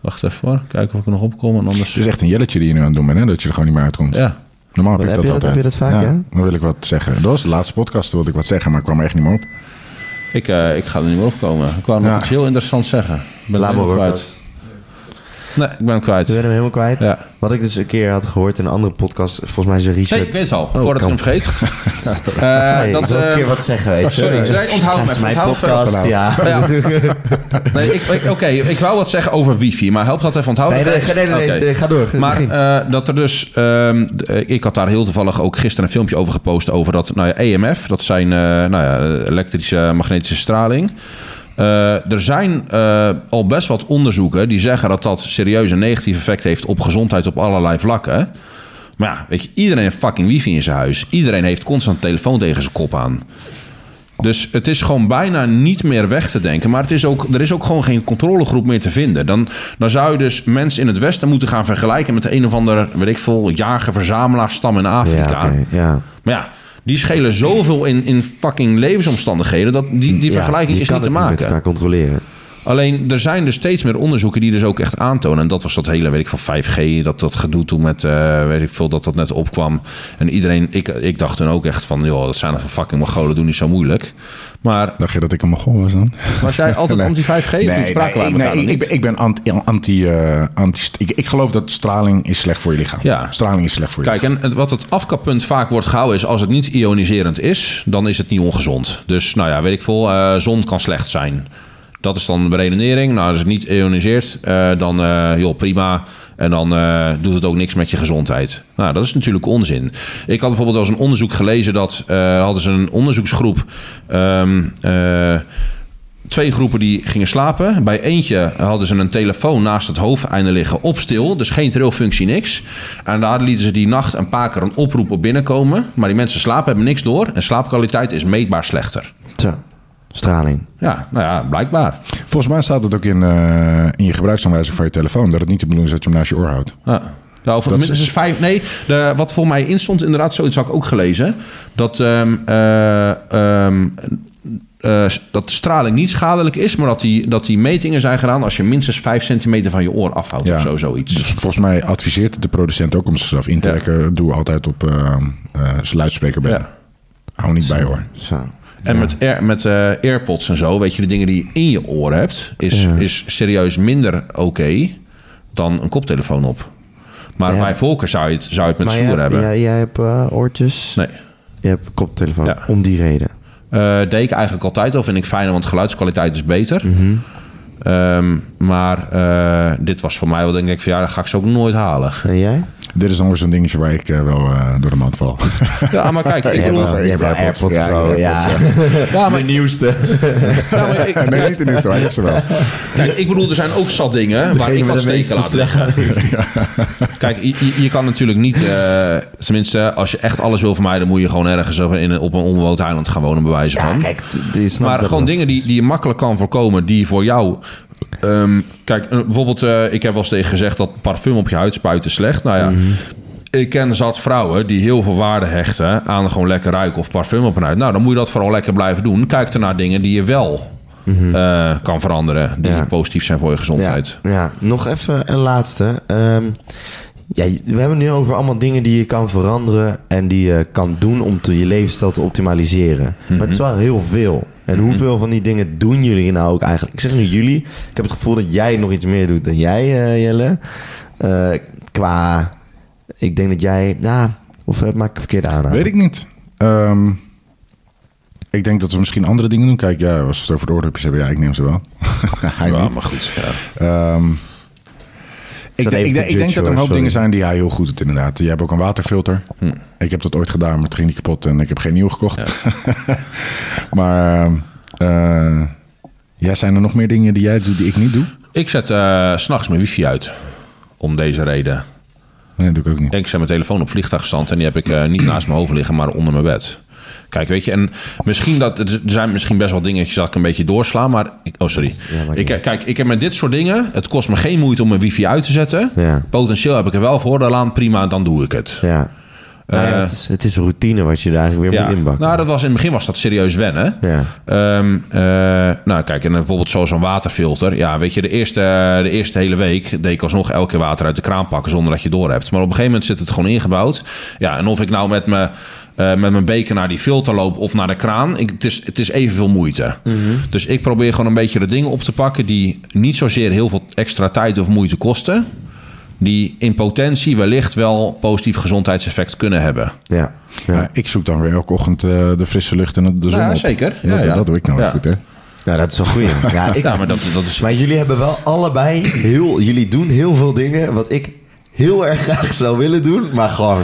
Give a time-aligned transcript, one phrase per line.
[0.00, 1.52] wacht even hoor, kijken of ik er nog opkom.
[1.58, 1.88] En anders...
[1.94, 3.24] Het is echt een jelletje die je nu aan het doen bent, hè?
[3.24, 4.16] dat je er gewoon niet meer uitkomt.
[4.16, 4.36] Ja,
[4.72, 5.54] Normaal heb ik dat je dat- altijd.
[5.54, 6.16] heb je dat vaak, ja?
[6.30, 7.12] Dan wil ik wat zeggen.
[7.14, 9.24] Dat was de laatste podcast, wilde ik wat zeggen, maar ik kwam er echt niet
[9.24, 9.44] meer op.
[10.36, 11.68] ik, eh, ik ga er niet meer opkomen.
[11.78, 12.18] Ik wou nog Ja.
[12.18, 13.14] iets heel interessants zeggen.
[13.14, 14.24] Ik ben Laat maar helemaal kwijt.
[15.56, 16.26] Nee, ik ben hem kwijt.
[16.26, 17.02] We zijn hem helemaal kwijt.
[17.02, 17.18] Ja.
[17.38, 19.38] Wat ik dus een keer had gehoord in een andere podcast.
[19.44, 20.10] Volgens mij is Richard...
[20.20, 20.62] Nee, ik weet het al.
[20.74, 21.48] Oh, voordat ik hem vergeet.
[22.36, 24.20] Eh, Hey, dat, ik wil een eh, keer wat zeggen, weet je.
[24.20, 25.46] sorry, zei- onthoud even, mijn even.
[25.48, 26.34] podcast, ja.
[26.44, 26.66] Ja.
[27.72, 30.84] Nee, ik, ik- oké, ik wou wat zeggen over wifi, maar helpt dat even onthouden?
[30.84, 32.08] Nee, nee, nee, nee, nee, nee, ga door.
[32.18, 33.50] Maar eh, dat er dus...
[33.54, 36.70] ehm, eh, ik had daar heel toevallig ook gisteren een filmpje over gepost...
[36.70, 40.90] over dat nou ja, EMF, dat zijn nou ja, elektrische magnetische straling...
[41.56, 46.16] Eh, er zijn eh, al best wat onderzoeken die zeggen dat dat serieus een negatief
[46.16, 48.28] effect heeft op gezondheid op allerlei vlakken.
[48.96, 51.06] Maar ja, weet je, iedereen heeft fucking wifi in zijn huis.
[51.10, 53.20] Iedereen heeft constant telefoon tegen zijn kop aan.
[54.20, 56.70] Dus het is gewoon bijna niet meer weg te denken.
[56.70, 59.26] Maar het is ook, er is ook gewoon geen controlegroep meer te vinden.
[59.26, 62.52] Dan, dan zou je dus mensen in het Westen moeten gaan vergelijken met een of
[62.52, 65.44] andere, weet ik veel, jager-verzamelaarsstam in Afrika.
[65.44, 66.02] ja, ja.
[66.22, 66.48] Maar ja,
[66.86, 69.72] die schelen zoveel in, in fucking levensomstandigheden.
[69.72, 71.44] dat die, die vergelijking is niet te Met maken.
[71.44, 72.20] elkaar controleren.
[72.62, 75.38] Alleen er zijn dus steeds meer onderzoeken die dus ook echt aantonen.
[75.38, 78.46] En dat was dat hele, weet ik van 5G, dat dat gedoe toen met, eh,
[78.46, 79.80] weet ik veel, dat dat net opkwam.
[80.18, 83.00] En iedereen, ik, ik dacht toen ook echt van, joh, dat zijn er van fucking
[83.00, 84.12] Mongolen, doen niet zo moeilijk.
[84.66, 86.12] Maar Dacht je dat ik een Mogol was dan?
[86.42, 87.06] was jij altijd Nee.
[87.08, 87.50] anti-5G?
[87.50, 89.42] Toen Nee, nee, ik, ben, ik ben anti...
[89.64, 92.98] anti, eh, anti ik, ik geloof dat straling is slecht voor je lichaam.
[93.02, 93.26] Ja.
[93.30, 96.24] Straling is slecht voor je Kijk, en het- wat het afkappunt vaak wordt gehouden is...
[96.26, 99.02] als het niet ioniserend is, dan is het niet ongezond.
[99.06, 101.46] Dus, nou ja, weet ik veel, eh, zon kan slecht zijn.
[102.00, 103.12] Dat is dan de redenering.
[103.12, 104.96] Nou, als het niet ioniseert, eh, dan
[105.38, 106.02] joh, prima.
[106.36, 108.64] En dan eh, doet het ook niks met je gezondheid.
[108.76, 109.92] Nou, dat is natuurlijk onzin.
[110.26, 111.74] Ik had bijvoorbeeld eens een onderzoek gelezen...
[111.74, 113.64] dat eh, hadden ze een onderzoeksgroep...
[114.06, 115.40] ehm, eh,
[116.28, 117.84] twee groepen die gingen slapen.
[117.84, 121.36] Bij eentje hadden ze een telefoon naast het hoofdeinde liggen op stil.
[121.36, 122.62] Dus geen trilfunctie, niks.
[123.04, 125.86] En daar lieten ze die nacht een paar keer een oproep op binnenkomen.
[125.94, 127.30] Maar die mensen slapen, hebben niks door.
[127.34, 129.12] En slaapkwaliteit is meetbaar slechter.
[129.36, 129.54] Zo,
[130.16, 130.64] straling.
[130.78, 131.98] Ja, nou ja, blijkbaar.
[132.02, 135.30] Volgens mij staat het ook in, eh, in je gebruiksaanwijzing van je telefoon...
[135.30, 136.74] dat het niet de bedoeling is dat je hem naast je oor houdt.
[136.84, 137.02] Ja.
[137.42, 138.40] Ja, of minstens is- vijf.
[138.40, 141.34] Nee, de, wat voor mij instond, inderdaad, zoiets had ik ook gelezen.
[141.74, 143.88] Dat, ehm, eh, ehm,
[144.80, 148.56] eh, dat straling niet schadelijk is, maar dat die, dat die metingen zijn gedaan als
[148.56, 150.54] je minstens 5 centimeter van je oor afhoudt Ja.
[150.54, 151.14] of zo, zoiets.
[151.14, 154.14] Dus volgens mij adviseert de producent ook om zichzelf in te trekken.
[154.14, 155.16] Doe altijd op eh,
[155.82, 156.50] zijn luidspreker bij.
[156.50, 156.68] Ja.
[157.34, 158.02] Hou niet bij hoor.
[158.12, 158.36] Zo.
[158.86, 159.72] En met, air, met eh,
[160.02, 162.94] AirPods en zo, weet je, de dingen die je in je oor hebt, is, Ja.
[162.94, 164.88] is serieus minder oké
[165.54, 166.70] dan een koptelefoon op.
[167.36, 167.60] Maar Ja.
[167.60, 169.40] bij Volker zou je het, zou je het met Maar snoer jij, hebben.
[169.40, 170.92] Jij, jij hebt eh, oortjes.
[170.96, 171.08] Nee.
[171.60, 172.54] Je hebt koptelefoon.
[172.66, 173.28] Om die reden.
[173.70, 175.02] Eh, deed ik eigenlijk altijd al.
[175.02, 176.82] Vind ik fijner, want geluidskwaliteit is beter.
[176.86, 177.14] Mhm.
[177.82, 179.08] Ehm, maar
[179.80, 181.74] dit was voor mij wel, denk ik, van ja, dat ga ik ze ook nooit
[181.74, 182.12] halen.
[182.24, 182.64] En jij?
[182.98, 185.38] Dit is dan weer zo'n dingetje waar ik eh, wel eh, door de mand val.
[185.92, 186.82] Ja, maar kijk, ik bedoel...
[186.82, 187.74] wel, je hebt AirPods.
[187.74, 188.14] Pro.
[188.16, 189.94] Ja, AirPods, Ja, maar, nieuwste.
[190.70, 192.40] ja, maar ik, nee, niet de maar ik heb ze wel.
[192.94, 195.94] kijk, ik bedoel, er zijn ook zat dingen waar ik wat steken laat liggen.
[197.18, 197.38] Kijk,
[197.76, 198.64] je, kan natuurlijk niet...
[198.64, 201.08] eh, tenminste, als je echt alles wil vermijden...
[201.08, 203.82] moet je gewoon ergens op een, op een onbewoond eiland gaan wonen, bij wijze Ja,
[203.82, 203.98] van.
[203.98, 204.22] kijk,
[204.80, 207.56] Maar gewoon dingen die, die je makkelijk kan voorkomen, die voor jou.
[208.20, 211.56] Ehm, kijk, eh, bijvoorbeeld, eh, ik heb wel eens tegen gezegd dat parfum op je
[211.56, 212.44] huid spuiten slecht.
[212.44, 212.80] Nou ja, Mhm.
[213.50, 217.44] ik ken zat vrouwen die heel veel waarde hechten aan gewoon lekker ruiken of parfum
[217.44, 217.78] op hun huid.
[217.78, 219.26] Nou, dan moet je dat vooral lekker blijven doen.
[219.26, 220.74] Kijk ernaar dingen die je wel
[221.32, 222.80] eh, kan veranderen, die Mhm.
[222.80, 222.86] Ja.
[222.86, 224.18] positief zijn voor je gezondheid.
[224.22, 226.02] Ja, ja, nog even een laatste.
[226.06, 226.42] Ehm,
[227.34, 230.66] ja, we hebben het nu over allemaal dingen die je kan veranderen en die je
[230.72, 233.14] kan doen om te, je levensstijl te optimaliseren.
[233.28, 234.46] Maar het is wel heel veel.
[234.66, 236.94] En hoeveel van die dingen doen jullie nou ook eigenlijk?
[236.94, 237.56] Ik zeg nu jullie.
[237.56, 240.58] Ik heb het gevoel dat jij nog iets meer doet dan jij, eh, Jelle.
[241.16, 241.50] Eh,
[241.92, 242.52] qua,
[243.18, 244.30] ik denk dat jij, nou,
[244.64, 245.74] of eh, maak ik een verkeerde aanname?
[245.74, 246.26] Weet ik niet.
[246.56, 247.10] Ehm,
[248.50, 249.76] ik denk dat we misschien andere dingen doen.
[249.76, 251.80] Kijk, ja, als we het over de oordopjes hebben, ja, ik neem ze wel.
[252.40, 252.92] Hij Ja, niet.
[252.92, 253.24] maar goed.
[253.24, 253.50] Ja.
[254.14, 254.24] Ehm,
[255.76, 256.94] ik, denk- ik, denk- ik denk dat er een hoop sorry.
[256.94, 258.38] dingen zijn die hij heel goed doet, inderdaad.
[258.38, 259.42] Je hebt ook een waterfilter.
[259.58, 259.72] Hm.
[259.98, 262.08] Ik heb dat ooit gedaan, maar het ging niet kapot en ik heb geen nieuw
[262.08, 262.44] gekocht.
[263.98, 264.50] maar
[264.96, 265.62] eh,
[266.36, 268.24] ja, zijn er nog meer dingen die jij doet die ik niet doe?
[268.52, 270.32] Ik zet eh, s s'nachts mijn wifi uit.
[270.96, 271.84] Om deze reden.
[272.54, 273.14] Nee, dat doe ik ook niet.
[273.14, 275.72] Ik zet mijn telefoon op vliegtuigstand en die heb ik eh, niet naast mijn hoofd
[275.72, 276.78] liggen, maar onder mijn bed.
[277.28, 277.90] Kijk, weet je, en
[278.24, 281.54] misschien dat er zijn misschien best wel dingetjes dat ik een beetje doorsla, maar ik,
[281.58, 281.94] oh sorry.
[282.26, 284.88] Ja, ik, kijk, ik heb met dit soort dingen, het kost me geen moeite om
[284.88, 285.90] mijn wifi uit te zetten.
[285.96, 286.22] Ja.
[286.30, 288.78] Potentieel heb ik er wel voordeel aan, prima, dan doe ik het.
[288.82, 289.10] Ja.
[289.66, 291.96] Nou ja, Eh, het, is, het is routine wat je daar eigenlijk weer Ja, moet
[291.96, 292.24] inbakken.
[292.24, 293.96] nou, dat was in het begin was dat serieus wennen.
[294.00, 294.24] Ja.
[294.44, 295.20] Ehm, eh,
[295.84, 297.76] nou, kijk, en bijvoorbeeld zoals een waterfilter.
[297.76, 298.60] Ja, weet je, de eerste,
[299.02, 301.92] de eerste hele week deed ik alsnog elke keer water uit de kraan pakken zonder
[301.92, 302.50] dat je door hebt.
[302.50, 304.02] Maar op een gegeven moment zit het gewoon ingebouwd.
[304.38, 305.50] Ja, en of ik nou met mijn
[305.96, 308.38] eh, met mijn beker naar die filter loop of naar de kraan.
[308.38, 309.94] Ik, het, is, het is evenveel moeite.
[310.50, 313.68] Dus ik probeer gewoon een beetje de dingen op te pakken die niet zozeer heel
[313.68, 315.46] veel extra tijd of moeite kosten.
[316.18, 319.92] Die in potentie wellicht wel positief gezondheidseffect kunnen hebben.
[320.02, 320.34] Ja.
[320.66, 320.74] ja.
[320.74, 323.50] Ja, ik zoek dan weer elke ochtend eh, de frisse lucht en de zon Ja,
[323.50, 323.56] op.
[323.56, 323.98] zeker.
[324.02, 324.32] Ja, dat, ja.
[324.34, 324.90] dat doe ik nou Ja.
[324.90, 325.12] goed, hè?
[325.64, 326.22] Nou, dat is wel goed.
[326.52, 327.60] Ja, ik, Ja, maar dat, dat is.
[327.60, 329.60] Maar jullie hebben wel allebei heel...
[329.60, 331.32] Jullie doen heel veel dingen wat ik
[331.72, 333.28] heel erg graag zou willen doen.
[333.34, 333.82] Maar gewoon,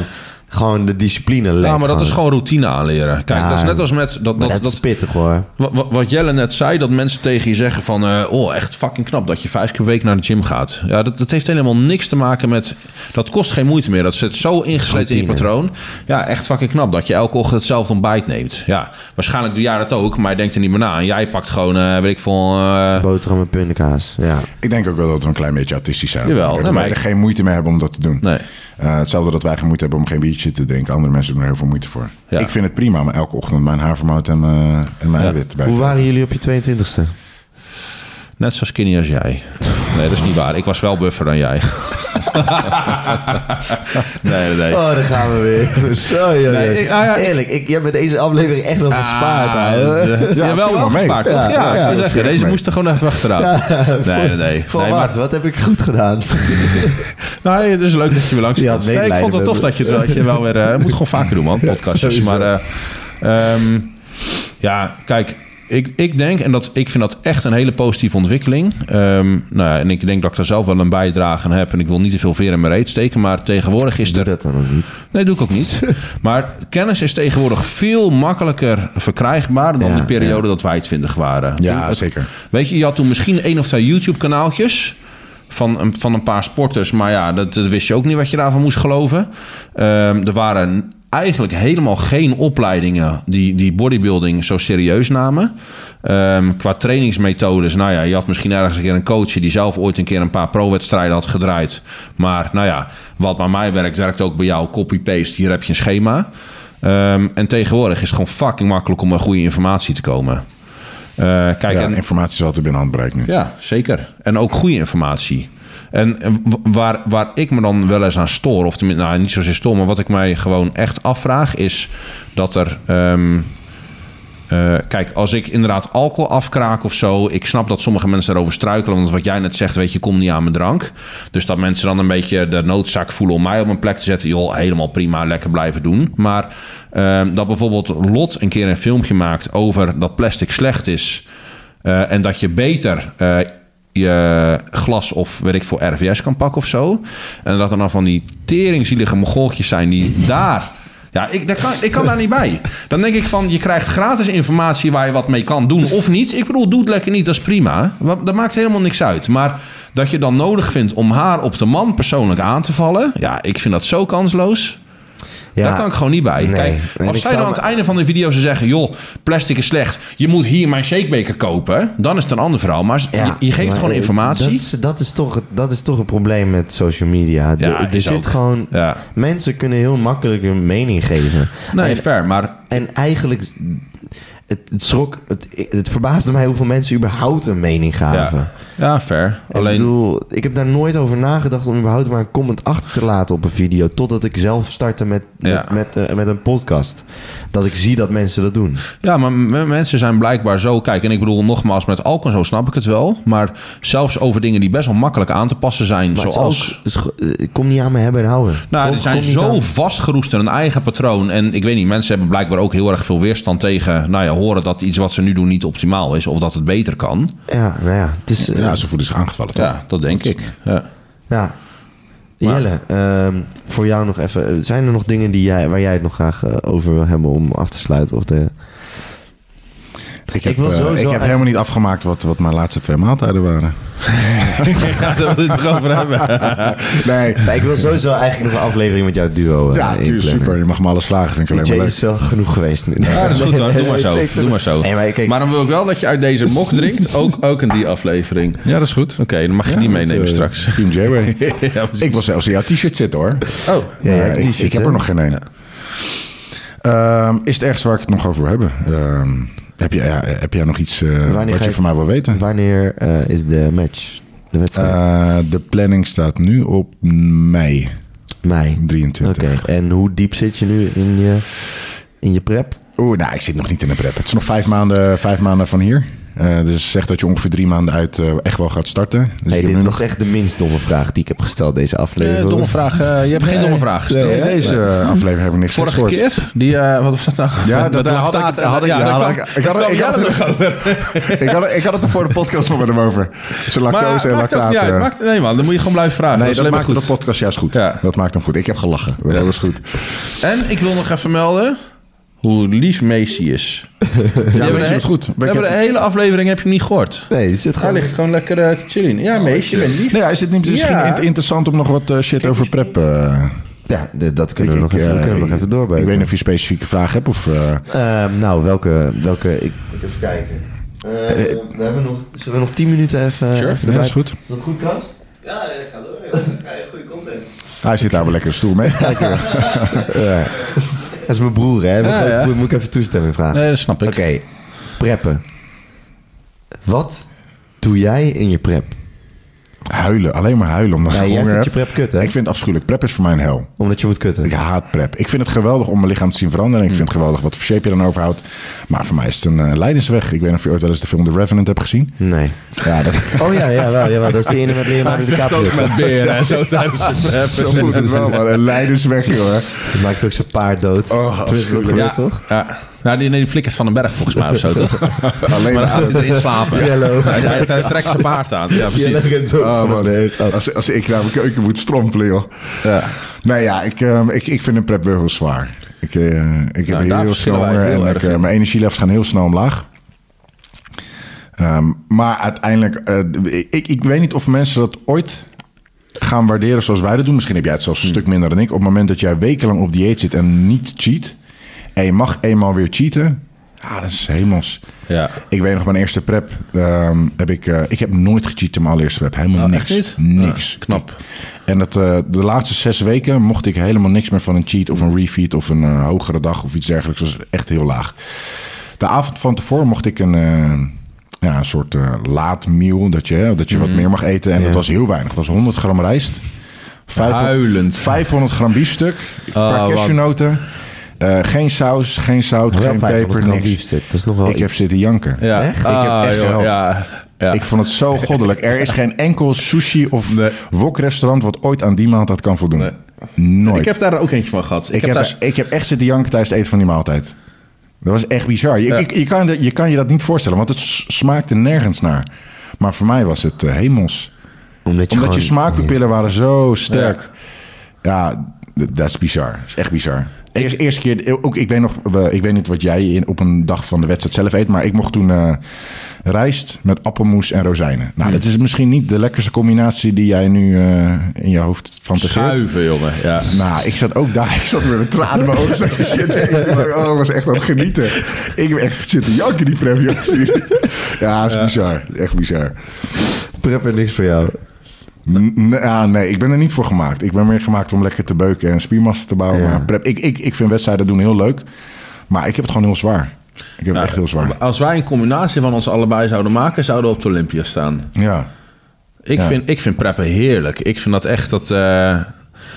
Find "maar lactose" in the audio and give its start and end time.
293.84-294.28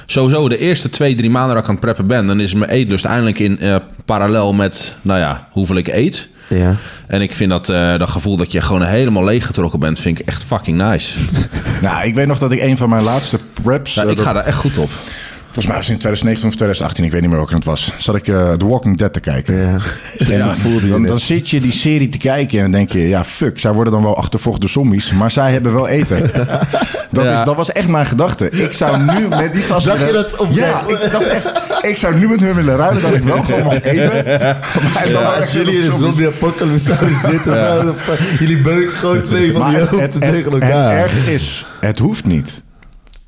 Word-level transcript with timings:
sowieso 0.05 0.49
de 0.49 0.57
eerste 0.57 0.89
twee, 0.89 1.15
drie 1.15 1.29
maanden 1.29 1.53
dat 1.55 1.63
ik 1.63 1.69
aan 1.69 1.75
het 1.75 1.83
preppen 1.83 2.07
ben... 2.07 2.27
dan 2.27 2.39
is 2.39 2.53
mijn 2.53 2.71
eetlust 2.71 3.05
eindelijk 3.05 3.39
in 3.39 3.59
eh, 3.59 3.75
parallel 4.05 4.53
met, 4.53 4.95
nou 5.01 5.19
ja, 5.19 5.47
hoeveel 5.51 5.75
ik 5.75 5.87
eet. 5.87 6.29
Ja. 6.49 6.75
En 7.07 7.21
ik 7.21 7.35
vind 7.35 7.49
dat, 7.51 7.69
eh, 7.69 7.97
dat 7.97 8.09
gevoel 8.09 8.35
dat 8.37 8.51
je 8.51 8.61
gewoon 8.61 8.83
helemaal 8.83 9.23
leeggetrokken 9.23 9.79
bent... 9.79 9.99
vind 9.99 10.19
ik 10.19 10.25
echt 10.27 10.43
fucking 10.43 10.77
nice. 10.89 11.19
Nou, 11.81 12.05
ik 12.05 12.15
weet 12.15 12.27
nog 12.27 12.39
dat 12.39 12.51
ik 12.51 12.61
een 12.61 12.77
van 12.77 12.89
mijn 12.89 13.03
laatste 13.03 13.37
preps... 13.63 13.93
Ja, 13.93 14.03
eh, 14.03 14.09
ik 14.09 14.15
dat- 14.15 14.25
ga 14.25 14.33
daar 14.33 14.45
echt 14.45 14.57
goed 14.57 14.77
op. 14.77 14.89
Volgens 15.55 15.65
mij 15.67 15.75
was 15.75 15.85
het 15.85 15.95
in 15.95 16.01
2019 16.01 16.47
of 16.47 16.55
2018, 16.55 17.03
ik 17.05 17.11
weet 17.11 17.21
niet 17.21 17.29
meer 17.29 17.39
welke 17.39 17.53
het 17.55 17.65
was. 17.65 17.93
Zat 17.97 18.15
ik 18.15 18.27
eh 18.27 18.51
The 18.53 18.67
Walking 18.67 18.97
Dead 18.97 19.13
te 19.13 19.19
kijken. 19.19 19.55
Ja. 19.55 19.77
En 20.29 20.37
Zo 20.37 20.49
voelde 20.55 20.81
je 20.85 20.91
dan, 20.91 20.99
het. 20.99 21.07
dan 21.07 21.19
zit 21.19 21.49
je 21.49 21.61
die 21.61 21.71
serie 21.71 22.09
te 22.09 22.17
kijken 22.17 22.57
en 22.57 22.63
dan 22.63 22.71
denk 22.71 22.91
je... 22.91 23.07
ja, 23.07 23.23
fuck, 23.23 23.59
zij 23.59 23.71
worden 23.71 23.93
dan 23.93 24.03
wel 24.03 24.17
achtervolgd 24.17 24.61
door 24.61 24.69
zombies... 24.69 25.11
maar 25.11 25.31
zij 25.31 25.51
hebben 25.51 25.73
wel 25.73 25.87
eten. 25.87 26.31
Dat, 27.11 27.23
Ja. 27.23 27.31
is, 27.39 27.43
dat 27.43 27.55
was 27.55 27.71
echt 27.71 27.87
mijn 27.87 28.05
gedachte. 28.05 28.49
Ik 28.49 28.73
zou 28.73 28.99
nu 29.01 29.27
met 29.27 29.53
die 29.53 29.61
gasten... 29.61 29.97
Zag 29.97 30.07
je 30.07 30.13
dat 30.13 30.35
op- 30.37 30.51
Ja, 30.51 30.81
ik 30.87 31.09
dacht 31.11 31.25
echt... 31.27 31.49
Ik 31.81 31.97
zou 31.97 32.15
nu 32.15 32.27
met 32.27 32.39
hun 32.39 32.53
willen 32.53 32.75
ruilen 32.75 33.01
dat 33.01 33.13
ik 33.13 33.23
wel 33.23 33.43
gewoon 33.43 33.63
mag 33.63 33.81
eten. 33.81 34.25
Maar 35.13 35.41
Als 35.41 35.51
jullie 35.51 35.77
in 35.83 35.85
een 35.91 35.97
zombie-apocalypse 35.97 36.93
zouden 36.93 37.19
zitten, 37.29 37.95
jullie 38.39 38.61
beuken 38.61 38.95
gewoon 38.95 39.21
twee 39.21 39.51
van 39.51 39.61
Maar 39.61 39.69
die 39.69 39.79
het, 39.79 39.89
hoofden 39.89 40.05
het, 40.11 40.13
het, 40.13 40.23
tegen 40.33 40.51
het 40.53 40.63
elkaar. 40.63 40.95
erg 40.97 41.27
is, 41.27 41.65
het 41.79 41.99
hoeft 41.99 42.25
niet. 42.25 42.63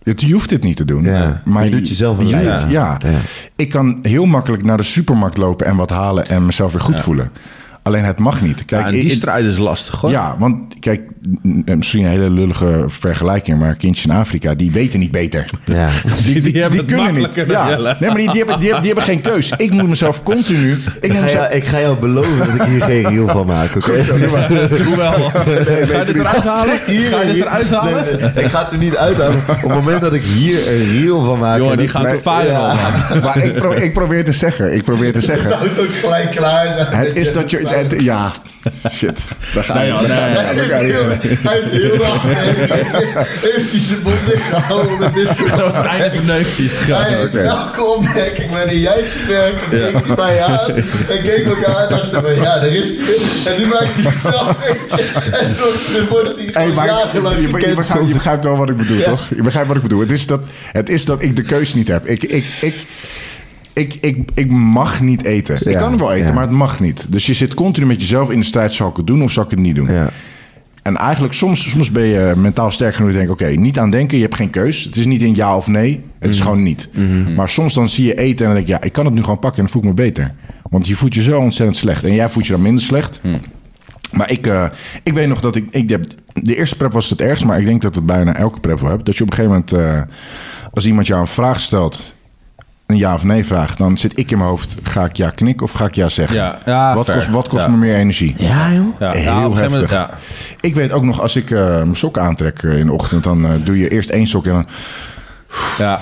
Het, 0.08 0.22
je 0.22 0.34
hoeft 0.34 0.50
dit 0.50 0.64
niet 0.64 0.78
te 0.78 0.86
doen. 0.86 1.04
Ja, 1.04 1.42
maar 1.46 1.66
je 1.66 1.72
doet 1.72 1.90
jezelf 1.90 2.18
een 2.18 2.28
je 2.28 2.38
ja. 2.38 2.66
Ja. 2.70 2.98
Ik 3.56 3.70
kan 3.70 4.00
heel 4.02 4.26
makkelijk 4.26 4.64
naar 4.64 4.78
de 4.78 4.84
supermarkt 4.84 5.38
lopen 5.38 5.66
en 5.66 5.76
wat 5.76 5.90
halen 5.90 6.28
en 6.28 6.46
mezelf 6.46 6.72
weer 6.72 6.82
goed 6.82 7.00
voelen. 7.00 7.32
Alleen 7.88 8.04
het 8.04 8.20
mag 8.20 8.42
niet. 8.42 8.66
Kijk, 8.66 8.82
Ja, 8.82 8.88
en 8.88 8.94
die 8.94 9.10
strijd 9.16 9.46
is 9.46 9.58
lastig 9.58 10.02
hoor. 10.02 10.10
Ja, 10.10 10.36
want 10.40 10.80
kijk, 10.80 11.02
misschien 11.64 12.04
een 12.04 12.10
hele 12.10 12.30
lullige 12.30 12.84
vergelijking, 12.88 13.60
maar 13.60 13.76
kindjes 13.76 14.06
in 14.06 14.12
Afrika, 14.12 14.54
die 14.56 14.72
weten 14.72 15.00
niet 15.00 15.12
beter. 15.12 15.50
Ja. 15.66 15.88
Die, 16.26 16.42
die 16.42 16.62
hebben 16.62 16.80
het 16.80 16.96
makkelijker 16.96 17.48
dan 17.48 17.70
Ja. 17.70 17.78
Nee, 17.78 18.10
maar 18.10 18.18
die, 18.18 18.30
die, 18.32 18.38
hebben, 18.38 18.60
die, 18.60 18.68
hebben, 18.72 18.82
die 18.82 18.94
hebben 18.94 19.04
geen 19.04 19.22
keus. 19.22 19.54
Ik 19.58 19.72
moet 19.72 19.88
mezelf 19.88 20.24
continu. 20.24 20.78
Ik 21.02 21.14
ga, 21.14 21.22
mezelf, 21.22 21.32
jou, 21.32 21.54
ik 21.56 21.64
ga 21.64 21.80
jou 21.80 21.98
beloven 21.98 22.38
dat 22.38 22.48
ik 22.48 22.62
hier 22.62 22.82
geen 22.82 23.08
reel 23.08 23.28
van 23.28 23.46
maak, 23.48 23.76
oké? 23.76 24.04
Hoewel. 24.86 25.12
Ga 25.90 26.00
je 26.00 26.04
dit 26.06 26.16
eruit 26.20 26.44
halen? 26.48 26.80
Ga 26.88 27.22
je 27.22 27.34
dit 27.34 27.42
eruit 27.42 27.70
halen? 27.70 28.06
Nee, 28.06 28.32
nee, 28.36 28.44
ik 28.46 28.50
ga 28.52 28.64
het 28.64 28.72
er 28.72 28.78
niet 28.78 28.98
uithalen. 28.98 29.38
Op 29.38 29.62
het 29.62 29.74
moment 29.74 30.02
dat 30.02 30.14
ik 30.14 30.24
hier 30.24 30.72
een 30.72 31.00
reel 31.02 31.24
van 31.24 31.40
maak... 31.40 31.58
Jongen, 31.58 31.72
en 31.72 31.80
die 31.80 31.88
gaat 31.88 32.24
ja. 32.48 32.74
man. 33.10 33.20
maar 33.22 33.38
ik, 33.44 33.54
pro- 33.54 33.72
ik 33.72 33.94
probeer 33.94 34.26
te 34.26 34.34
zeggen. 34.34 34.74
Ik 34.76 34.84
probeer 34.84 35.14
te 35.14 35.22
zeggen. 35.32 35.48
Zou 35.48 35.68
het 35.68 35.80
ook 35.80 35.94
gelijk 35.96 36.32
klaar 36.32 36.68
zijn? 36.78 37.06
Het 37.08 37.18
is 37.18 37.34
dat 37.34 37.50
je. 37.50 37.58
Het, 37.78 37.96
ja. 38.02 38.32
Shit. 38.92 39.18
Daar 39.54 39.64
ga 39.64 39.74
Nee, 39.74 39.86
je. 39.88 39.94
nee, 39.94 40.08
Hij 40.10 40.54
heeft 40.56 40.72
heel, 40.72 41.08
hij 41.08 41.60
heeft 41.62 41.72
heel 41.72 41.98
de 41.98 42.06
aflevering 42.06 42.70
heeft 43.42 43.72
hij 43.72 43.80
zijn 43.80 44.00
mond 44.04 44.16
dicht 44.26 44.44
gehouden 44.44 45.00
met 45.00 45.14
dit 45.16 45.30
soort... 45.36 45.64
Op 45.64 45.74
het 45.74 45.86
einde 45.86 46.12
verneukt 46.12 46.58
hij 46.58 46.66
het 46.66 46.78
Hij 46.98 47.06
gewoon. 47.10 47.30
heeft 47.32 47.36
elke 47.36 47.82
opmerking 47.84 48.50
wanneer 48.52 48.78
jij 48.80 48.94
te 49.02 49.26
werken, 49.28 49.70
keek 49.70 50.06
hij 50.06 50.16
bij 50.16 50.34
je 50.36 50.44
aan 50.44 50.72
en 51.16 51.22
keek 51.24 51.46
elkaar 51.46 51.76
aan 51.76 51.84
en 51.84 51.90
dacht 51.90 52.12
hij 52.12 52.22
van, 52.22 52.36
ja, 52.36 52.60
daar 52.60 52.68
is 52.68 52.88
hij. 52.98 53.54
En 53.54 53.60
nu 53.62 53.66
maakt 53.68 53.96
hij 53.96 54.12
het 54.12 54.22
zelf 54.22 54.56
eentje 54.70 55.04
en 55.40 55.50
zorgt 55.50 55.88
hij 55.88 56.00
ervoor 56.00 56.24
dat 56.24 56.36
hij 56.38 56.46
Hey, 56.52 56.62
gewoon 56.62 56.74
maar 56.76 56.86
jarenlang 56.86 57.36
je, 57.36 57.42
je, 57.42 58.08
begrijpt, 58.14 58.44
wel 58.44 58.58
wat 58.58 58.70
ik 58.70 58.78
bedoel, 58.78 58.98
Ja. 58.98 59.04
toch? 59.04 59.28
Je 59.36 59.42
begrijpt 59.42 59.68
wat 59.68 59.78
ik 59.78 59.84
bedoel. 59.84 60.00
Het 60.00 60.12
is 60.12 60.26
dat, 60.26 60.42
het 60.72 60.90
is 60.90 61.06
dat 61.06 61.22
ik 61.22 61.36
de 61.36 61.42
keus 61.42 61.74
niet 61.74 61.88
heb. 61.88 62.08
Ik, 62.08 62.24
ik, 62.24 62.46
ik, 62.62 62.76
ik, 63.78 63.98
ik, 64.02 64.30
ik 64.34 64.52
mag 64.52 65.02
niet 65.02 65.24
eten. 65.24 65.70
Ik 65.70 65.78
kan 65.78 65.98
wel 65.98 66.12
eten, 66.14 66.28
ja. 66.28 66.34
maar 66.34 66.42
het 66.44 66.52
mag 66.52 66.80
niet. 66.80 67.06
Dus 67.10 67.26
je 67.26 67.34
zit 67.34 67.54
continu 67.54 67.86
met 67.86 68.02
jezelf 68.02 68.30
in 68.32 68.40
de 68.40 68.46
strijd. 68.46 68.74
Zal 68.74 68.90
ik 68.90 68.96
het 68.98 69.08
doen 69.08 69.24
of 69.24 69.32
zal 69.32 69.44
ik 69.44 69.50
het 69.50 69.60
niet 69.60 69.76
doen? 69.76 69.92
Ja. 69.92 70.10
En 70.82 70.96
eigenlijk 70.98 71.34
soms, 71.34 71.70
soms 71.70 71.92
ben 71.92 72.04
je 72.06 72.34
mentaal 72.38 72.72
sterk 72.72 72.96
genoeg. 72.96 73.12
te 73.12 73.18
denken, 73.18 73.34
oké, 73.34 73.46
niet 73.48 73.80
aan 73.80 73.90
denken. 73.90 74.18
Je 74.18 74.24
hebt 74.24 74.36
geen 74.36 74.50
keus. 74.50 74.84
Het 74.84 74.96
is 74.96 75.06
niet 75.06 75.22
een 75.22 75.36
ja 75.36 75.56
of 75.58 75.68
nee. 75.68 76.02
Het 76.20 76.32
is 76.32 76.40
gewoon 76.40 76.64
niet. 76.64 76.90
Maar 77.36 77.50
soms 77.50 77.74
dan 77.74 77.90
zie 77.90 78.06
je 78.06 78.14
eten 78.16 78.38
en 78.46 78.46
dan 78.46 78.54
denk 78.54 78.68
je... 78.68 78.74
ja, 78.74 78.82
ik 78.82 78.92
kan 78.94 79.06
het 79.06 79.14
nu 79.14 79.22
gewoon 79.22 79.40
pakken 79.40 79.60
en 79.60 79.64
dan 79.64 79.72
voel 79.72 79.82
ik 79.82 79.88
me 79.88 80.04
beter. 80.04 80.34
Want 80.70 80.88
je 80.88 80.96
voelt 80.96 81.14
je 81.14 81.22
zo 81.22 81.40
ontzettend 81.40 81.78
slecht. 81.78 82.04
En 82.04 82.14
jij 82.14 82.30
voelt 82.30 82.46
je 82.46 82.52
dan 82.52 82.62
minder 82.62 82.84
slecht. 82.84 83.22
Maar 84.12 84.32
ik, 84.32 84.48
eh, 84.48 84.66
ik 85.04 85.14
weet 85.14 85.28
nog 85.28 85.42
dat 85.42 85.56
ik, 85.56 85.68
ik... 85.70 85.90
heb- 85.90 86.06
De 86.34 86.56
eerste 86.56 86.76
prep 86.78 86.92
was 86.92 87.10
het 87.10 87.22
ergst, 87.22 87.46
maar 87.46 87.60
ik 87.60 87.66
denk 87.66 87.82
dat 87.82 87.96
het 87.96 88.06
bijna 88.06 88.36
elke 88.36 88.60
prep 88.60 88.80
wel 88.80 88.90
hebt. 88.90 89.06
Dat 89.06 89.18
je 89.18 89.24
op 89.24 89.30
een 89.32 89.36
gegeven 89.36 89.64
moment... 89.70 90.08
eh, 90.10 90.16
als 90.74 90.86
iemand 90.86 91.08
jou 91.08 91.22
een 91.22 91.28
vraag 91.28 91.62
stelt... 91.62 92.14
een 92.88 92.98
ja 92.98 93.14
of 93.14 93.24
nee 93.24 93.46
vraag... 93.46 93.76
dan 93.76 93.98
zit 93.98 94.20
ik 94.20 94.32
in 94.32 94.38
mijn 94.38 94.50
hoofd... 94.50 94.76
ga 94.84 95.06
ik 95.06 95.16
ja 95.16 95.30
knikken 95.30 95.66
of 95.66 95.72
ga 95.72 95.86
ik 95.86 95.96
ja 95.96 96.10
zeggen? 96.10 96.36
Ja, 96.38 96.60
ja, 96.66 96.96
wat, 96.96 97.06
fair. 97.06 97.18
kost, 97.18 97.30
wat 97.30 97.48
kost 97.48 97.66
Ja. 97.66 97.72
me 97.72 97.78
meer 97.78 97.96
energie? 97.96 98.36
Ja, 98.38 98.72
joh. 98.72 99.00
Ja, 99.00 99.12
Heel 99.12 99.22
ja, 99.24 99.50
heftig. 99.50 99.72
moment, 99.72 99.90
ja. 99.90 100.10
Ik 100.62 100.76
weet 100.76 100.92
ook 100.92 101.04
nog, 101.04 101.22
als 101.22 101.36
ik 101.36 101.52
eh, 101.52 101.60
mijn 101.66 101.96
sokken 101.96 102.22
aantrek 102.22 102.64
eh, 102.64 102.78
in 102.78 102.86
de 102.86 102.92
ochtend... 102.92 103.24
dan 103.24 103.46
eh, 103.46 103.52
doe 103.64 103.78
je 103.80 103.90
eerst 103.90 104.10
één 104.10 104.28
sok 104.28 104.46
en 104.46 104.54
dan... 104.54 104.68
Ja. 105.78 106.02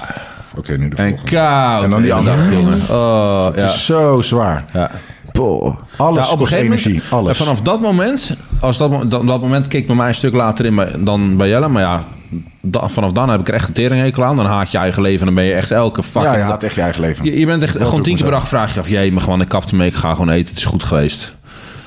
Oké, 0.58 0.78
nu 0.78 0.90
de 0.90 0.96
En 0.96 1.08
volgende. 1.10 1.32
koud. 1.32 1.84
En 1.84 1.90
dan 1.90 2.00
die 2.02 2.10
de 2.10 2.16
andere. 2.16 2.52
jongen. 2.52 2.80
Oh, 2.90 3.46
Het 3.46 3.56
ja. 3.62 3.66
is 3.68 3.86
zo 3.86 4.22
zwaar. 4.22 4.66
ja. 4.74 4.92
Boah. 5.36 5.76
Alles 5.98 6.26
Ja, 6.26 6.26
op 6.26 6.32
een 6.32 6.38
kost 6.38 6.52
gegeven 6.52 6.66
energie. 6.72 6.94
moment, 6.94 7.12
alles. 7.12 7.30
en 7.30 7.36
vanaf 7.46 7.62
dat 7.62 7.82
moment, 7.82 8.38
als 8.60 8.78
dat, 8.78 9.12
dat, 9.12 9.28
dat 9.28 9.42
moment 9.42 9.68
keek 9.68 9.88
bij 9.88 9.96
mij 9.96 10.08
een 10.08 10.16
stuk 10.16 10.34
later 10.34 10.66
in 10.66 10.76
bij- 10.76 10.92
dan 11.00 11.38
bij 11.38 11.48
Jelle. 11.48 11.68
Maar 11.68 11.82
ja, 11.82 12.04
da- 12.62 12.88
vanaf 12.88 13.12
dan 13.12 13.30
heb 13.30 13.40
ik 13.40 13.48
er 13.48 13.54
echt 13.54 13.68
een 13.68 13.74
teringhekel 13.74 14.24
aan. 14.24 14.36
Dan 14.36 14.46
haat 14.46 14.72
je 14.72 14.78
eigen 14.78 15.02
leven 15.02 15.20
en 15.20 15.26
dan 15.26 15.36
ben 15.36 15.44
je 15.44 15.54
echt 15.54 15.72
elke 15.72 16.04
fucking... 16.04 16.34
ja, 16.34 16.40
je 16.40 16.44
haat 16.44 16.64
echt 16.64 16.76
je 16.76 16.82
eigen 16.82 17.02
leven. 17.02 17.26
je, 17.26 17.40
je 17.40 17.46
bent 17.46 17.62
echt 17.62 17.74
Dat 17.74 17.84
gewoon 17.88 18.02
tien 18.04 18.16
keer 18.16 18.24
per 18.24 18.34
dag 18.34 18.48
vraag 18.48 18.74
je 18.74 18.80
af... 18.80 18.90
Jee, 18.90 19.12
maar 19.12 19.22
gewoon 19.24 19.42
ik 19.42 19.48
kapte 19.48 19.76
mee, 19.76 19.88
ik 19.88 19.96
ga 19.96 20.12
gewoon 20.12 20.30
eten. 20.30 20.48
Het 20.50 20.58
is 20.58 20.66
goed 20.66 20.84
geweest. 20.84 21.36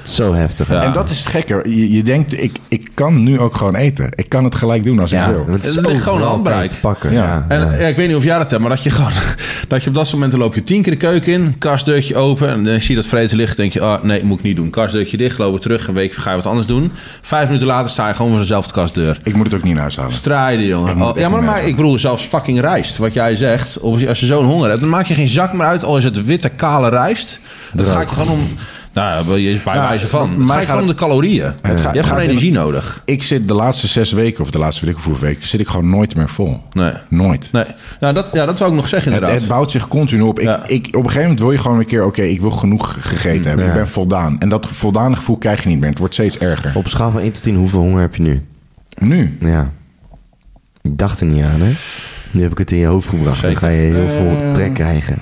Zo 0.03 0.35
heftig. 0.35 0.69
Ja. 0.69 0.83
En 0.83 0.93
dat 0.93 1.11
is 1.11 1.19
het 1.19 1.29
gekke. 1.29 1.61
Je, 1.65 1.91
je 1.93 2.03
denkt, 2.03 2.43
ik, 2.43 2.57
ik 2.69 2.89
kan 2.95 3.23
nu 3.23 3.39
ook 3.39 3.55
gewoon 3.55 3.75
eten. 3.75 4.09
Ik 4.15 4.29
kan 4.29 4.45
het 4.45 4.55
gelijk 4.55 4.85
doen 4.85 4.99
als 4.99 5.13
ik 5.13 5.21
wil. 5.27 5.47
Het 5.49 5.65
ligt 5.65 5.79
gewoon 5.79 5.97
overal 5.97 6.29
handbereik. 6.29 6.69
te 6.69 6.77
pakken. 6.81 7.13
Ja. 7.13 7.23
Ja. 7.23 7.45
En 7.49 7.61
ja. 7.61 7.73
ja, 7.73 7.87
ik 7.87 7.97
weet 7.97 8.07
niet 8.07 8.17
of 8.17 8.25
jij 8.25 8.39
dat 8.39 8.51
hebt, 8.51 8.63
maar 8.63 8.71
dat 8.71 8.83
je 8.83 8.91
gewoon... 8.91 9.13
dat 9.69 9.83
je 9.83 9.89
op 9.89 9.95
dat 9.95 10.13
momenten 10.13 10.39
loop 10.39 10.55
je 10.55 10.63
tien 10.63 10.83
keer 10.83 10.93
de 10.93 10.99
keuken 10.99 11.33
in... 11.33 11.59
kastdeurtje 11.59 12.17
open 12.17 12.49
en 12.49 12.65
dan 12.65 12.81
zie 12.81 12.91
je 12.91 12.95
dat 12.95 13.07
vreten 13.07 13.37
liggen... 13.37 13.57
denk 13.57 13.73
je, 13.73 13.81
oh 13.81 14.03
nee, 14.03 14.25
moet 14.25 14.39
ik 14.39 14.45
niet 14.45 14.57
doen. 14.57 14.71
Kastdeurtje 14.71 15.17
dicht, 15.17 15.39
lopen 15.39 15.61
terug, 15.61 15.89
een 15.89 15.95
week 15.95 16.13
ga 16.13 16.31
je 16.31 16.37
wat 16.37 16.47
anders 16.47 16.67
doen. 16.67 16.93
Vijf 17.21 17.47
minuten 17.47 17.67
later 17.67 17.91
sta 17.91 18.09
je 18.09 18.15
gewoon 18.15 18.31
voor 18.31 18.41
dezelfde 18.41 18.73
kastdeur. 18.73 19.21
Ik 19.23 19.35
moet 19.35 19.47
het 19.47 19.55
ook 19.55 19.63
niet 19.63 19.73
naar 19.73 19.83
huis 19.83 19.97
halen. 19.97 20.13
Strijden, 20.13 20.67
jongen. 20.67 21.03
Oh, 21.03 21.17
ja, 21.17 21.29
maar, 21.29 21.43
maar 21.43 21.67
ik 21.67 21.77
bedoel, 21.77 21.99
zelfs 21.99 22.25
fucking 22.25 22.61
rijst. 22.61 22.97
Wat 22.99 23.13
jij 23.13 23.37
zegt, 23.37 23.79
of 23.79 24.07
als 24.07 24.21
je 24.21 24.27
zo'n 24.27 24.45
honger 24.45 24.69
hebt... 24.69 24.81
dan 24.81 24.89
maak 24.89 25.07
je 25.07 25.15
geen 25.15 25.29
zak 25.29 25.53
meer 25.53 25.67
uit, 25.67 25.85
al 25.85 25.97
is 25.97 26.05
het 26.05 26.25
witte, 26.25 26.49
kale 26.49 26.89
rijst. 26.89 27.41
Dan 27.73 27.87
ga 27.87 28.01
ik 28.01 28.09
gewoon 28.09 28.29
om... 28.29 28.49
Nou, 28.93 29.39
je 29.41 29.51
is 29.51 29.63
bij 29.63 29.75
Ja, 29.75 29.89
wijze 29.89 30.07
van. 30.09 30.31
Het 30.31 30.41
gaat 30.41 30.57
gaat 30.57 30.65
gewoon 30.65 30.81
om 30.81 30.87
de 30.87 30.95
calorieën. 30.95 31.45
gaat- 31.45 31.55
je 31.63 31.67
hebt 31.69 31.81
het 31.83 31.91
gewoon 31.91 32.05
gaat- 32.05 32.19
energie 32.29 32.53
nodig. 32.53 33.03
Ik 33.05 33.23
zit 33.23 33.49
de 33.49 33.55
laatste 33.55 33.87
zes 33.87 34.13
weken, 34.13 34.41
of 34.43 34.51
de 34.51 34.59
laatste 34.59 34.87
weet 34.87 34.95
ik 34.97 35.01
hoeveel 35.03 35.27
weken... 35.29 35.47
zit 35.49 35.61
ik 35.61 35.69
gewoon 35.69 35.91
nooit 35.91 36.17
meer 36.17 36.29
vol. 36.29 36.63
Nee. 36.73 36.93
Nooit. 37.09 37.49
Nee. 37.53 37.65
Nou, 38.01 38.15
dat, 38.15 38.27
ja, 38.33 38.47
dat 38.47 38.57
zou 38.59 38.71
ik 38.71 38.77
nog 38.77 38.89
zeggen 38.89 39.13
Het, 39.13 39.21
inderdaad. 39.21 39.41
het 39.47 39.51
bouwt 39.51 39.71
zich 39.71 39.89
continu 39.89 40.23
op. 40.23 40.39
Ik, 40.39 40.47
Ja. 40.47 40.67
ik, 40.67 40.87
op 40.87 40.95
een 40.95 41.01
gegeven 41.03 41.21
moment 41.23 41.41
wil 41.41 41.53
je 41.53 41.59
gewoon 41.59 41.79
een 41.79 41.87
keer... 41.87 42.05
oké, 42.05 42.23
ik 42.23 42.41
wil 42.41 42.51
genoeg 42.51 42.97
gegeten 43.01 43.47
hebben. 43.47 43.65
Ja. 43.65 43.71
Ik 43.71 43.77
ben 43.77 43.89
voldaan. 43.89 44.41
En 44.41 44.49
dat 44.49 44.67
voldane 44.67 45.17
gevoel 45.17 45.37
krijg 45.39 45.63
je 45.63 45.69
niet 45.69 45.81
meer. 45.81 45.89
Het 45.91 45.99
wordt 45.99 46.15
steeds 46.15 46.39
erger. 46.39 46.73
Op 46.75 46.85
een 46.85 46.91
schaal 46.91 47.11
van 47.11 47.21
1 47.21 47.33
tot 47.33 47.43
10, 47.43 47.57
hoeveel 47.57 47.81
honger 47.81 48.01
heb 48.01 48.15
je 48.15 48.23
nu? 48.23 48.47
Nu? 48.99 49.37
Ja. 49.41 49.71
Ik 50.83 50.99
dacht 50.99 51.21
er 51.21 51.27
niet 51.27 51.43
aan, 51.45 51.61
hè? 51.61 51.73
Nu 52.31 52.43
heb 52.43 52.51
ik 52.53 52.59
het 52.59 52.73
in 52.73 52.79
je 52.79 52.87
hoofd 52.87 53.09
gebracht. 53.09 53.41
Dan 53.43 53.51
Zeker. 53.51 53.67
ga 53.67 53.69
je 53.69 53.79
heel 53.95 54.09
veel 54.09 54.53
trek 54.53 54.75
krijgen. 54.75 55.19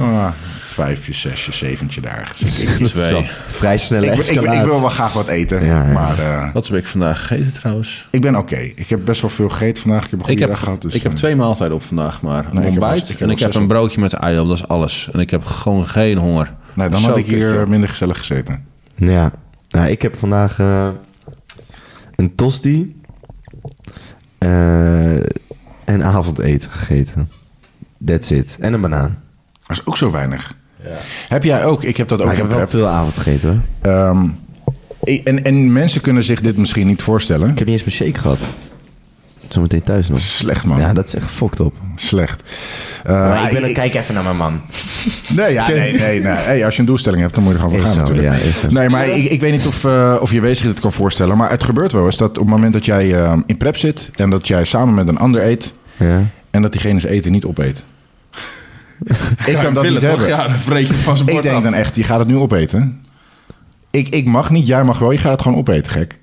Ah, 0.00 0.26
vijfje, 0.70 1.12
zesje, 1.12 1.52
zeventje 1.52 2.00
daar. 2.00 2.32
Twee. 2.36 3.28
vrij 3.46 3.78
snelle 3.78 4.06
Ik, 4.06 4.24
ik, 4.24 4.40
wil 4.40 4.80
wel 4.80 4.88
graag 4.88 5.12
wat 5.12 5.26
eten. 5.26 5.64
Ja, 5.64 5.86
ja. 5.86 5.92
Maar 5.92 6.18
eh, 6.18 6.52
Wat 6.52 6.68
heb 6.68 6.76
ik 6.76 6.86
vandaag 6.86 7.20
gegeten 7.26 7.52
trouwens? 7.52 8.08
ik 8.10 8.20
ben 8.20 8.36
oké. 8.36 8.56
Ik 8.56 8.88
heb 8.88 9.04
best 9.04 9.20
wel 9.20 9.30
veel 9.30 9.48
gegeten 9.48 9.82
vandaag. 9.82 10.04
Ik 10.04 10.10
heb 10.10 10.18
een 10.20 10.26
goede 10.26 10.40
Ik 10.40 10.46
heb, 10.48 10.50
dag 10.56 10.64
gehad. 10.64 10.82
Dus, 10.82 10.94
ik 10.94 11.02
heb 11.02 11.12
eh, 11.12 11.18
twee 11.18 11.36
maaltijden 11.36 11.76
op 11.76 11.82
vandaag, 11.82 12.22
maar 12.22 12.46
een 12.46 12.54
Nee, 12.54 12.68
ontbijt 12.68 13.00
wel- 13.00 13.10
ik 13.10 13.18
heb 13.18 13.20
en 13.20 13.30
ik 13.30 13.38
heb 13.38 13.54
een 13.54 13.66
broodje 13.66 14.00
met 14.00 14.12
ei 14.12 14.38
op, 14.38 14.48
dat 14.48 14.56
is 14.56 14.68
alles. 14.68 15.08
En 15.12 15.20
ik 15.20 15.30
heb 15.30 15.44
gewoon 15.44 15.88
geen 15.88 16.18
honger. 16.18 16.54
Nee, 16.74 16.88
dan 16.88 17.00
Zo 17.00 17.06
had 17.06 17.16
ik 17.16 17.26
hier 17.26 17.68
minder 17.68 17.88
gezellig 17.88 18.18
gezeten. 18.18 18.64
Ja. 18.96 19.32
Nou, 19.68 19.88
ik 19.88 20.02
heb 20.02 20.16
vandaag 20.18 20.58
eh, 20.58 20.88
een 22.16 22.34
tosti 22.34 23.00
eh, 24.38 25.16
en 25.84 26.02
avondeten 26.04 26.70
gegeten. 26.70 27.30
That's 28.04 28.30
it. 28.30 28.56
En 28.60 28.72
een 28.72 28.80
banaan. 28.80 29.18
Dat 29.66 29.78
is 29.78 29.86
ook 29.86 29.96
zo 29.96 30.10
weinig. 30.10 30.56
Heb 31.28 31.44
jij 31.44 31.64
ook? 31.64 31.84
Ik 31.84 31.96
heb 31.96 32.08
dat 32.08 32.18
ook 32.18 32.24
Maar 32.26 32.34
ik 32.34 32.40
heb 32.40 32.50
in 32.50 32.56
wel 32.56 32.68
veel 32.68 32.86
avond 32.86 33.18
gegeten 33.18 33.48
hoor. 33.80 33.92
Ehm, 33.92 34.28
en, 35.24 35.44
en 35.44 35.72
mensen 35.72 36.00
kunnen 36.00 36.22
zich 36.22 36.40
dit 36.40 36.56
misschien 36.56 36.86
niet 36.86 37.02
voorstellen. 37.02 37.50
Ik 37.50 37.58
heb 37.58 37.66
niet 37.68 37.80
eens 37.80 37.84
mijn 37.98 38.10
shake 38.10 38.20
gehad. 38.20 38.38
Zometeen 39.48 39.82
thuis 39.82 40.08
nog. 40.08 40.18
Slecht 40.18 40.64
man. 40.64 40.78
Ja, 40.78 40.92
dat 40.92 41.06
is 41.06 41.14
echt 41.14 41.30
fucked 41.30 41.60
op. 41.60 41.74
Slecht. 41.94 42.42
Eh, 43.04 43.12
Maar 43.12 43.44
ik 43.44 43.52
ben 43.52 43.62
ik- 43.62 43.68
een 43.68 43.74
kijk 43.74 43.94
even 43.94 44.14
naar 44.14 44.22
mijn 44.22 44.36
man. 44.36 44.60
Nee, 45.36 45.52
ja, 45.52 45.68
nee, 45.68 45.92
nee, 45.98 46.20
nee. 46.20 46.32
Hey, 46.50 46.64
als 46.64 46.74
je 46.74 46.80
een 46.80 46.86
doelstelling 46.86 47.22
hebt, 47.22 47.34
dan 47.34 47.42
moet 47.44 47.52
je 47.52 47.58
er 47.58 47.64
gewoon 47.64 47.78
voor 47.80 47.88
Is 47.88 47.94
gaan 47.96 48.06
zo, 48.06 48.12
natuurlijk. 48.12 48.44
ja. 48.62 48.68
Nee, 48.70 48.88
maar 48.88 49.08
ik, 49.08 49.30
ik 49.30 49.40
weet 49.40 49.52
niet 49.52 49.66
of, 49.66 49.84
eh, 49.84 50.16
of 50.20 50.32
je 50.32 50.40
wezen 50.40 50.66
dit 50.66 50.80
kan 50.80 50.92
voorstellen. 50.92 51.36
Maar 51.36 51.50
het 51.50 51.64
gebeurt 51.64 51.92
wel 51.92 52.04
eens 52.04 52.16
dat 52.16 52.28
op 52.30 52.36
het 52.36 52.54
moment 52.54 52.72
dat 52.72 52.84
jij 52.84 53.14
eh, 53.22 53.36
in 53.46 53.56
prep 53.56 53.76
zit... 53.76 54.10
en 54.16 54.30
dat 54.30 54.46
jij 54.48 54.64
samen 54.64 54.94
met 54.94 55.08
een 55.08 55.18
ander 55.18 55.42
eet... 55.44 55.72
Ja. 55.96 56.26
en 56.50 56.62
dat 56.62 56.72
diegene 56.72 57.00
zijn 57.00 57.12
eten 57.12 57.32
niet 57.32 57.44
opeet. 57.44 57.84
ik 59.46 59.56
kan 59.56 59.74
dat 59.74 59.88
niet 59.88 60.02
hebben. 60.02 60.26
Ja, 60.28 60.48
dan 60.48 60.58
vreet 60.58 60.86
je 60.86 60.92
het 60.92 61.02
van 61.02 61.16
zijn 61.16 61.28
ik 61.28 61.34
bord 61.34 61.44
denk 61.46 61.56
af. 61.56 61.62
dan 61.62 61.74
echt, 61.74 61.96
je 61.96 62.02
gaat 62.02 62.18
het 62.18 62.28
nu 62.28 62.36
opeten. 62.36 63.00
Ik, 63.90 64.08
ik 64.08 64.26
mag 64.26 64.50
niet, 64.50 64.66
jij 64.66 64.84
mag 64.84 64.98
wel. 64.98 65.10
Je 65.10 65.18
gaat 65.18 65.32
het 65.32 65.42
gewoon 65.42 65.58
opeten, 65.58 65.92
gek. 65.92 66.18